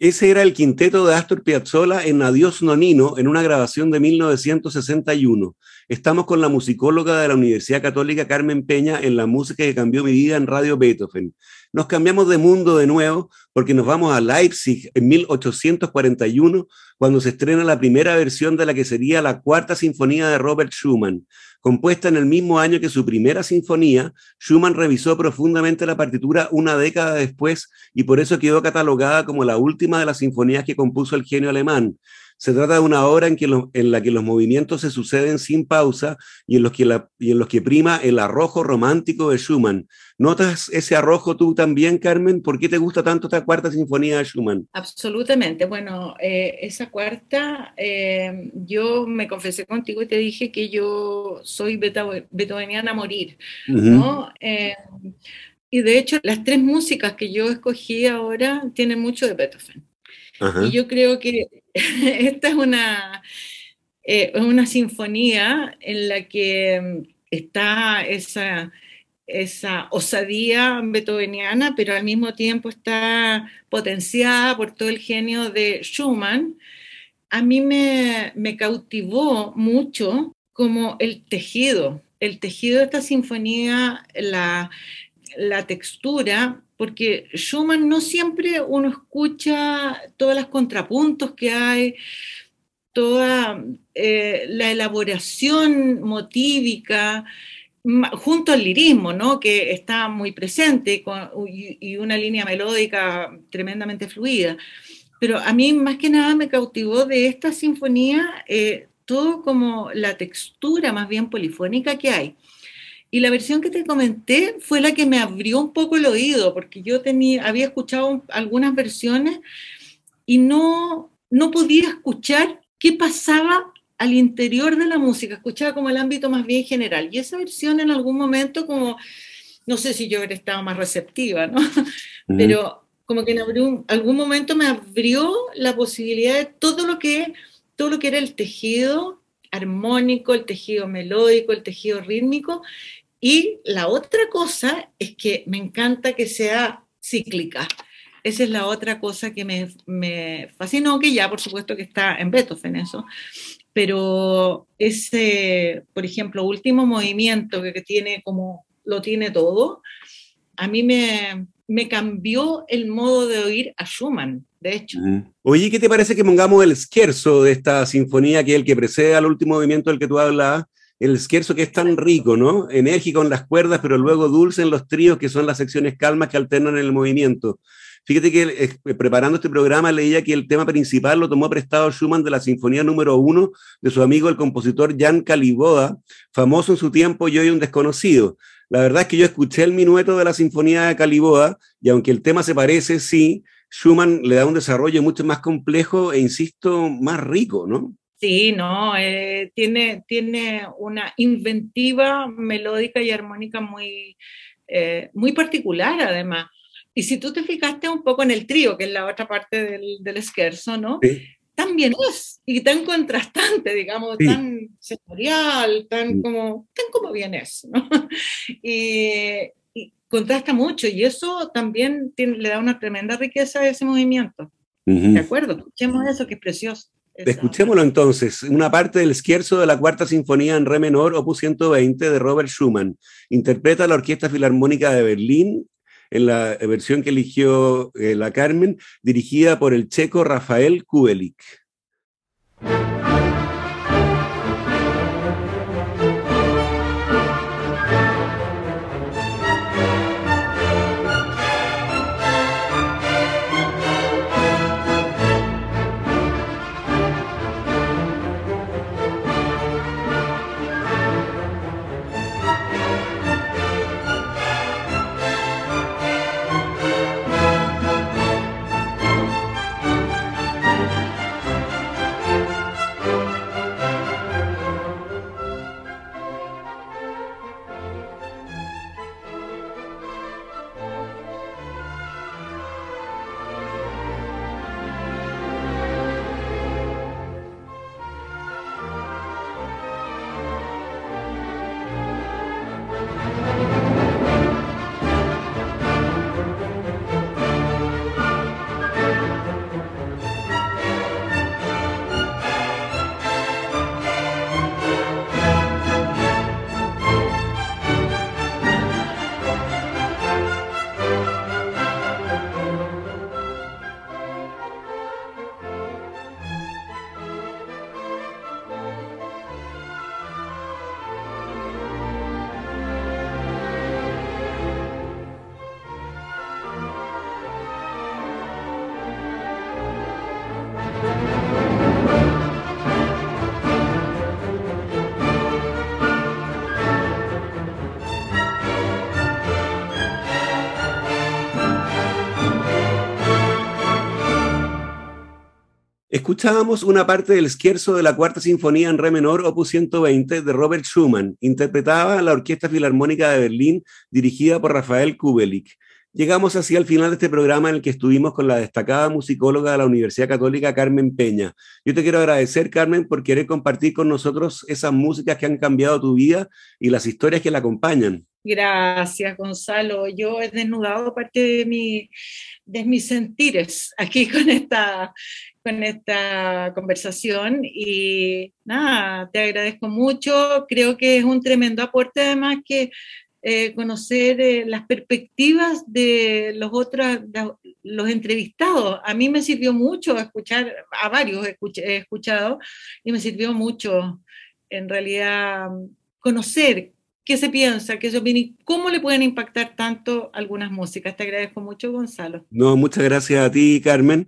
Ese 0.01 0.29
era 0.29 0.43
el 0.43 0.53
quinteto 0.53 1.05
de 1.05 1.13
Astor 1.13 1.43
Piazzolla 1.43 2.05
en 2.05 2.21
Adiós 2.21 2.63
Nonino 2.63 3.17
en 3.17 3.27
una 3.27 3.43
grabación 3.43 3.91
de 3.91 3.99
1961. 3.99 5.57
Estamos 5.89 6.25
con 6.25 6.39
la 6.39 6.47
musicóloga 6.47 7.19
de 7.19 7.27
la 7.27 7.33
Universidad 7.33 7.81
Católica 7.81 8.25
Carmen 8.25 8.65
Peña 8.65 8.97
en 9.01 9.17
la 9.17 9.25
música 9.25 9.65
que 9.65 9.75
cambió 9.75 10.05
mi 10.05 10.13
vida 10.13 10.37
en 10.37 10.47
Radio 10.47 10.77
Beethoven. 10.77 11.35
Nos 11.73 11.87
cambiamos 11.87 12.29
de 12.29 12.37
mundo 12.37 12.77
de 12.77 12.87
nuevo 12.87 13.29
porque 13.51 13.73
nos 13.73 13.85
vamos 13.85 14.15
a 14.15 14.21
Leipzig 14.21 14.89
en 14.93 15.09
1841 15.09 16.65
cuando 16.97 17.19
se 17.19 17.29
estrena 17.29 17.65
la 17.65 17.77
primera 17.77 18.15
versión 18.15 18.55
de 18.55 18.65
la 18.65 18.73
que 18.73 18.85
sería 18.85 19.21
la 19.21 19.41
cuarta 19.41 19.75
sinfonía 19.75 20.29
de 20.29 20.37
Robert 20.37 20.71
Schumann. 20.71 21.27
Compuesta 21.61 22.07
en 22.07 22.15
el 22.15 22.25
mismo 22.25 22.59
año 22.59 22.79
que 22.79 22.87
su 22.87 23.05
primera 23.05 23.43
sinfonía, 23.43 24.13
Schumann 24.39 24.75
revisó 24.75 25.17
profundamente 25.17 25.85
la 25.85 25.97
partitura 25.97 26.47
una 26.51 26.77
década 26.77 27.15
después 27.15 27.69
y 27.93 28.03
por 28.03 28.21
eso 28.21 28.39
quedó 28.39 28.61
catalogada 28.61 29.25
como 29.25 29.43
la 29.43 29.57
última 29.57 29.99
de 29.99 30.05
las 30.05 30.19
sinfonías 30.19 30.63
que 30.63 30.77
compuso 30.77 31.17
el 31.17 31.25
genio 31.25 31.49
alemán. 31.49 31.97
Se 32.39 32.53
trata 32.53 32.75
de 32.75 32.79
una 32.79 33.05
obra 33.05 33.27
en, 33.27 33.35
que 33.35 33.47
lo, 33.47 33.69
en 33.73 33.91
la 33.91 34.01
que 34.01 34.11
los 34.11 34.23
movimientos 34.23 34.79
se 34.79 34.89
suceden 34.89 35.39
sin 35.39 35.65
pausa 35.65 36.15
y 36.47 36.55
en, 36.55 36.63
los 36.63 36.71
que 36.71 36.85
la, 36.85 37.09
y 37.19 37.31
en 37.31 37.37
los 37.37 37.49
que 37.49 37.61
prima 37.61 37.97
el 38.01 38.17
arrojo 38.17 38.63
romántico 38.63 39.29
de 39.29 39.37
Schumann. 39.37 39.89
¿Notas 40.17 40.69
ese 40.69 40.95
arrojo 40.95 41.35
tú 41.35 41.53
también, 41.53 41.97
Carmen? 41.97 42.41
¿Por 42.41 42.57
qué 42.57 42.69
te 42.69 42.77
gusta 42.77 43.03
tanto 43.03 43.27
esta 43.27 43.43
cuarta 43.43 43.69
sinfonía 43.69 44.19
de 44.19 44.23
Schumann? 44.23 44.69
Absolutamente. 44.71 45.65
Bueno, 45.65 46.15
eh, 46.17 46.59
esa 46.61 46.89
cuarta, 46.89 47.73
eh, 47.75 48.51
yo 48.53 49.05
me 49.05 49.27
confesé 49.27 49.65
contigo 49.65 50.01
y 50.01 50.07
te 50.07 50.17
dije 50.17 50.49
que 50.49 50.69
yo 50.69 51.41
soy 51.43 51.75
beethoveniana 51.75 52.91
a 52.91 52.93
morir, 52.93 53.37
uh 53.67 53.73
-huh. 53.73 53.81
¿no? 53.81 54.29
Eh, 54.39 54.75
y 55.69 55.81
de 55.81 55.99
hecho, 55.99 56.19
las 56.23 56.41
tres 56.45 56.59
músicas 56.59 57.13
que 57.15 57.33
yo 57.33 57.49
escogí 57.49 58.07
ahora 58.07 58.63
tienen 58.73 59.01
mucho 59.01 59.27
de 59.27 59.33
Beethoven. 59.33 59.88
Y 60.57 60.71
yo 60.71 60.87
creo 60.87 61.19
que 61.19 61.47
esta 61.73 62.49
es 62.49 62.55
una, 62.55 63.21
eh, 64.03 64.31
una 64.35 64.65
sinfonía 64.65 65.77
en 65.81 66.09
la 66.09 66.23
que 66.27 67.03
está 67.31 68.01
esa, 68.05 68.71
esa 69.27 69.87
osadía 69.91 70.81
beethoveniana, 70.83 71.75
pero 71.75 71.95
al 71.95 72.03
mismo 72.03 72.33
tiempo 72.35 72.69
está 72.69 73.49
potenciada 73.69 74.57
por 74.57 74.73
todo 74.75 74.89
el 74.89 74.99
genio 74.99 75.49
de 75.51 75.81
Schumann. 75.83 76.57
A 77.29 77.41
mí 77.43 77.61
me, 77.61 78.33
me 78.35 78.57
cautivó 78.57 79.53
mucho 79.55 80.33
como 80.53 80.97
el 80.99 81.23
tejido, 81.25 82.01
el 82.19 82.39
tejido 82.39 82.79
de 82.79 82.85
esta 82.85 83.01
sinfonía, 83.01 84.05
la, 84.15 84.71
la 85.37 85.67
textura, 85.67 86.63
porque 86.79 87.27
Schumann 87.33 87.89
no 87.89 87.99
siempre 87.99 88.61
uno 88.61 88.87
escucha 88.87 90.01
todos 90.15 90.33
los 90.33 90.47
contrapuntos 90.47 91.33
que 91.33 91.51
hay, 91.51 91.95
toda 92.93 93.61
eh, 93.93 94.45
la 94.47 94.71
elaboración 94.71 96.01
motívica, 96.01 97.25
junto 98.13 98.53
al 98.53 98.63
lirismo, 98.63 99.11
¿no? 99.11 99.41
que 99.41 99.73
está 99.73 100.07
muy 100.07 100.31
presente 100.31 101.03
y, 101.49 101.97
una 101.97 102.15
línea 102.15 102.45
melódica 102.45 103.37
tremendamente 103.49 104.07
fluida. 104.07 104.55
Pero 105.19 105.37
a 105.37 105.51
mí 105.51 105.73
más 105.73 105.97
que 105.97 106.09
nada 106.09 106.33
me 106.33 106.47
cautivó 106.47 107.03
de 107.03 107.27
esta 107.27 107.51
sinfonía 107.51 108.45
eh, 108.47 108.87
todo 109.03 109.41
como 109.41 109.91
la 109.93 110.15
textura 110.15 110.93
más 110.93 111.09
bien 111.09 111.29
polifónica 111.29 111.97
que 111.97 112.09
hay. 112.09 112.35
Y 113.11 113.21
la 113.21 113.29
versión 113.29 113.61
que 113.61 113.69
te 113.69 113.85
comenté 113.85 114.57
fue 114.59 114.81
la 114.81 114.93
que 114.93 115.05
me 115.05 115.19
abrió 115.19 115.59
un 115.59 115.73
poco 115.73 115.97
el 115.97 116.05
oído, 116.05 116.53
porque 116.53 116.83
yo 116.83 117.01
tenía, 117.01 117.45
había 117.45 117.65
escuchado 117.65 118.23
algunas 118.29 118.75
versiones 118.75 119.39
y 120.25 120.37
no, 120.37 121.11
no 121.29 121.51
podía 121.51 121.89
escuchar 121.89 122.61
qué 122.77 122.93
pasaba 122.93 123.73
al 123.97 124.13
interior 124.13 124.77
de 124.77 124.85
la 124.85 124.97
música, 124.97 125.35
escuchaba 125.35 125.73
como 125.73 125.89
el 125.89 125.97
ámbito 125.97 126.29
más 126.29 126.45
bien 126.45 126.63
general. 126.63 127.09
Y 127.11 127.17
esa 127.17 127.37
versión 127.37 127.79
en 127.79 127.91
algún 127.91 128.17
momento 128.17 128.65
como, 128.65 128.97
no 129.65 129.77
sé 129.77 129.93
si 129.93 130.07
yo 130.07 130.19
hubiera 130.19 130.35
estado 130.35 130.63
más 130.63 130.77
receptiva, 130.77 131.47
¿no? 131.47 131.59
-huh. 131.59 132.37
Pero 132.37 132.85
como 133.05 133.25
que 133.25 133.31
en 133.31 133.39
algún, 133.39 133.85
algún 133.87 134.15
momento 134.15 134.55
me 134.55 134.67
abrió 134.67 135.33
la 135.55 135.75
posibilidad 135.75 136.35
de 136.35 136.45
todo 136.45 136.85
lo 136.85 136.99
que, 136.99 137.33
todo 137.75 137.89
lo 137.89 137.97
que 137.97 138.07
era 138.09 138.19
el 138.19 138.35
tejido 138.35 139.19
armónico, 139.51 140.33
el 140.33 140.45
tejido 140.45 140.87
melódico, 140.87 141.51
el 141.51 141.63
tejido 141.63 142.01
rítmico, 142.01 142.61
y 143.21 143.59
la 143.65 143.87
otra 143.87 144.29
cosa 144.29 144.91
es 144.97 145.15
que 145.15 145.43
me 145.47 145.57
encanta 145.57 146.13
que 146.13 146.27
sea 146.27 146.83
cíclica. 147.01 147.67
Esa 148.23 148.43
es 148.43 148.49
la 148.49 148.65
otra 148.65 148.99
cosa 148.99 149.33
que 149.33 149.45
me, 149.45 149.69
me, 149.85 150.49
fascinó, 150.57 150.99
que 150.99 151.13
ya 151.13 151.29
por 151.29 151.39
supuesto 151.39 151.75
que 151.75 151.83
está 151.83 152.17
en 152.17 152.31
Beethoven 152.31 152.75
eso, 152.75 153.05
pero 153.73 154.67
ese, 154.77 155.83
por 155.93 156.05
ejemplo, 156.05 156.43
último 156.43 156.85
movimiento 156.85 157.61
que, 157.61 157.81
tiene 157.81 158.21
como 158.23 158.65
lo 158.83 159.01
tiene 159.01 159.31
todo, 159.31 159.81
a 160.57 160.67
mí 160.67 160.83
me, 160.83 161.87
cambió 161.87 162.65
el 162.67 162.87
modo 162.87 163.27
de 163.27 163.39
oír 163.39 163.73
a 163.77 163.85
Schumann, 163.85 164.45
de 164.59 164.75
hecho. 164.75 164.99
Oye, 165.43 165.71
¿qué 165.71 165.79
te 165.79 165.87
parece 165.87 166.15
que 166.15 166.25
pongamos 166.25 166.63
el 166.63 166.75
scherzo 166.75 167.43
de 167.43 167.53
esta 167.53 167.85
sinfonía, 167.85 168.43
que 168.43 168.51
es 168.51 168.57
el 168.57 168.65
que 168.65 168.75
precede 168.75 169.15
al 169.15 169.25
último 169.25 169.55
movimiento 169.55 169.89
del 169.89 169.99
que 169.99 170.07
tú 170.07 170.19
hablabas? 170.19 170.65
El 170.99 171.17
scherzo 171.19 171.55
que 171.55 171.63
es 171.63 171.71
tan 171.71 171.95
rico, 171.97 172.35
¿no? 172.35 172.69
Enérgico 172.69 173.21
en 173.21 173.29
las 173.29 173.47
cuerdas, 173.47 173.79
pero 173.81 173.97
luego 173.97 174.27
dulce 174.27 174.61
en 174.61 174.69
los 174.69 174.87
tríos, 174.87 175.17
que 175.17 175.29
son 175.29 175.45
las 175.45 175.57
secciones 175.57 175.97
calmas 175.97 176.29
que 176.29 176.37
alternan 176.37 176.77
el 176.77 176.91
movimiento. 176.91 177.59
Fíjate 178.05 178.31
que 178.31 178.41
eh, 178.41 178.95
preparando 178.95 179.35
este 179.35 179.49
programa 179.49 179.91
leía 179.91 180.23
que 180.23 180.33
el 180.33 180.47
tema 180.47 180.65
principal 180.65 181.19
lo 181.19 181.29
tomó 181.29 181.49
prestado 181.49 181.91
Schumann 181.91 182.23
de 182.23 182.31
la 182.31 182.39
Sinfonía 182.39 182.83
número 182.83 183.17
uno 183.17 183.51
de 183.81 183.91
su 183.91 184.01
amigo 184.01 184.29
el 184.29 184.35
compositor 184.35 184.95
Jan 184.97 185.21
Caliboda, 185.21 185.97
famoso 186.33 186.73
en 186.73 186.77
su 186.77 186.91
tiempo 186.91 187.27
y 187.27 187.37
hoy 187.37 187.49
un 187.49 187.59
desconocido. 187.59 188.37
La 188.69 188.81
verdad 188.81 189.03
es 189.03 189.07
que 189.07 189.17
yo 189.17 189.25
escuché 189.25 189.63
el 189.63 189.73
minueto 189.73 190.17
de 190.17 190.25
la 190.25 190.33
Sinfonía 190.33 190.87
de 190.87 190.95
Caliboda 190.95 191.57
y 191.81 191.89
aunque 191.89 192.11
el 192.11 192.21
tema 192.21 192.43
se 192.43 192.55
parece, 192.55 192.99
sí, 192.99 193.43
Schumann 193.71 194.21
le 194.23 194.35
da 194.35 194.45
un 194.45 194.53
desarrollo 194.53 195.01
mucho 195.01 195.23
más 195.23 195.39
complejo 195.39 196.11
e, 196.13 196.19
insisto, 196.19 196.89
más 196.89 197.19
rico, 197.19 197.67
¿no? 197.67 197.93
Sí, 198.19 198.51
no, 198.51 198.97
eh, 198.97 199.51
tiene, 199.55 200.03
tiene 200.07 200.67
una 200.77 201.13
inventiva 201.17 202.27
melódica 202.27 203.01
y 203.01 203.11
armónica 203.11 203.61
muy, 203.61 204.17
eh, 204.67 205.09
muy 205.13 205.31
particular 205.31 206.01
además. 206.01 206.47
Y 206.93 207.03
si 207.03 207.17
tú 207.17 207.31
te 207.31 207.43
fijaste 207.43 207.87
un 207.87 208.03
poco 208.03 208.23
en 208.23 208.31
el 208.31 208.45
trío, 208.45 208.77
que 208.77 208.85
es 208.85 208.91
la 208.91 209.05
otra 209.05 209.25
parte 209.27 209.63
del, 209.63 209.97
del 210.01 210.21
scherzo, 210.21 210.75
¿no? 210.77 210.99
Sí. 211.01 211.21
Tan 211.55 211.75
bien 211.75 211.93
es, 212.09 212.41
y 212.45 212.61
tan 212.61 212.83
contrastante, 212.85 213.73
digamos, 213.73 214.15
Sí. 214.19 214.25
tan 214.25 214.67
sensorial, 214.79 215.87
tan 215.89 216.17
Mm. 216.17 216.21
como, 216.21 216.67
tan 216.73 216.85
como 216.91 217.11
bien 217.13 217.33
es, 217.35 217.67
¿no? 217.71 217.87
Y, 218.61 219.51
y 219.73 219.93
contrasta 220.09 220.51
mucho, 220.53 220.87
y 220.87 221.03
eso 221.03 221.49
también 221.53 222.11
tiene- 222.15 222.37
le 222.37 222.49
da 222.49 222.59
una 222.59 222.79
tremenda 222.79 223.15
riqueza 223.17 223.61
a 223.61 223.67
ese 223.69 223.85
movimiento. 223.85 224.51
¿De 224.85 225.19
acuerdo? 225.19 225.55
Escuchemos 225.57 226.07
eso, 226.07 226.25
que 226.25 226.33
es 226.33 226.39
precioso. 226.39 226.89
Esa- 227.19 227.31
Escuchémoslo 227.31 227.81
entonces, 227.81 228.43
una 228.43 228.71
parte 228.71 228.99
del 228.99 229.13
scherzo 229.13 229.59
de 229.59 229.65
la 229.65 229.77
cuarta 229.77 230.05
sinfonía 230.05 230.55
en 230.55 230.65
re 230.65 230.79
menor, 230.79 231.15
opus 231.15 231.39
120 231.39 232.09
de 232.09 232.17
Robert 232.17 232.47
Schumann. 232.47 232.97
Interpreta 233.29 233.87
la 233.87 233.95
Orquesta 233.95 234.29
Filarmónica 234.29 234.91
de 234.93 235.03
Berlín 235.03 235.67
en 236.11 236.25
la 236.27 236.55
versión 236.61 237.03
que 237.03 237.09
eligió 237.09 237.91
eh, 237.95 238.15
la 238.15 238.31
Carmen, 238.31 238.77
dirigida 239.03 239.59
por 239.59 239.73
el 239.73 239.89
checo 239.89 240.23
Rafael 240.23 240.85
Kubelik. 240.85 241.35
Escuchábamos 346.11 346.81
una 346.81 347.05
parte 347.05 347.33
del 347.33 347.47
scherzo 347.47 347.95
de 347.95 348.01
la 348.01 348.15
cuarta 348.15 348.41
sinfonía 348.41 348.89
en 348.89 348.97
re 348.97 349.11
menor, 349.11 349.45
opus 349.45 349.69
120, 349.69 350.41
de 350.41 350.53
Robert 350.53 350.83
Schumann, 350.83 351.37
interpretada 351.39 352.19
la 352.23 352.31
Orquesta 352.31 352.67
Filarmónica 352.67 353.29
de 353.29 353.41
Berlín, 353.41 353.83
dirigida 354.09 354.59
por 354.59 354.73
Rafael 354.73 355.17
Kubelik. 355.17 355.77
Llegamos 356.11 356.55
así 356.55 356.75
al 356.75 356.85
final 356.85 357.11
de 357.11 357.13
este 357.17 357.29
programa 357.29 357.69
en 357.69 357.75
el 357.75 357.81
que 357.83 357.91
estuvimos 357.91 358.33
con 358.33 358.47
la 358.47 358.55
destacada 358.55 359.07
musicóloga 359.09 359.73
de 359.73 359.77
la 359.77 359.85
Universidad 359.85 360.27
Católica, 360.27 360.73
Carmen 360.73 361.15
Peña. 361.15 361.53
Yo 361.85 361.93
te 361.93 362.01
quiero 362.01 362.17
agradecer, 362.17 362.71
Carmen, 362.71 363.07
por 363.07 363.21
querer 363.21 363.45
compartir 363.45 363.93
con 363.93 364.09
nosotros 364.09 364.65
esas 364.67 364.91
músicas 364.91 365.37
que 365.37 365.45
han 365.45 365.59
cambiado 365.59 366.01
tu 366.01 366.15
vida 366.15 366.49
y 366.79 366.89
las 366.89 367.05
historias 367.05 367.43
que 367.43 367.51
la 367.51 367.59
acompañan. 367.59 368.25
Gracias, 368.43 369.37
Gonzalo. 369.37 370.07
Yo 370.07 370.41
he 370.41 370.49
desnudado 370.49 371.13
parte 371.13 371.39
de, 371.39 371.65
mi, 371.67 372.09
de 372.65 372.83
mis 372.85 373.07
sentires 373.07 373.93
aquí 373.95 374.27
con 374.27 374.49
esta, 374.49 375.13
con 375.69 375.83
esta 375.83 376.71
conversación 376.73 377.61
y 377.63 378.53
nada, 378.65 379.29
te 379.31 379.39
agradezco 379.39 379.87
mucho. 379.87 380.65
Creo 380.67 380.97
que 380.97 381.17
es 381.17 381.23
un 381.23 381.41
tremendo 381.41 381.83
aporte 381.83 382.21
además 382.21 382.57
que 382.65 382.91
eh, 383.41 383.73
conocer 383.75 384.41
eh, 384.41 384.65
las 384.65 384.85
perspectivas 384.85 385.83
de 385.85 386.53
los 386.55 386.71
otros, 386.73 387.19
de 387.23 387.51
los 387.83 388.09
entrevistados. 388.09 388.99
A 389.03 389.13
mí 389.13 389.29
me 389.29 389.41
sirvió 389.41 389.71
mucho 389.71 390.17
escuchar, 390.17 390.73
a 391.01 391.09
varios 391.09 391.47
he 391.47 391.95
escuchado 391.97 392.59
y 393.03 393.11
me 393.11 393.19
sirvió 393.19 393.53
mucho 393.53 394.21
en 394.69 394.89
realidad 394.89 395.69
conocer 396.19 396.93
qué 397.23 397.37
se 397.37 397.49
piensa, 397.49 397.99
qué 397.99 398.09
se 398.09 398.17
opina 398.17 398.39
y 398.39 398.55
cómo 398.65 398.89
le 398.89 398.99
pueden 398.99 399.21
impactar 399.21 399.75
tanto 399.75 400.31
algunas 400.33 400.71
músicas. 400.71 401.15
Te 401.15 401.23
agradezco 401.23 401.61
mucho, 401.61 401.91
Gonzalo. 401.91 402.45
No, 402.49 402.75
muchas 402.75 403.03
gracias 403.03 403.45
a 403.45 403.51
ti, 403.51 403.79
Carmen. 403.83 404.27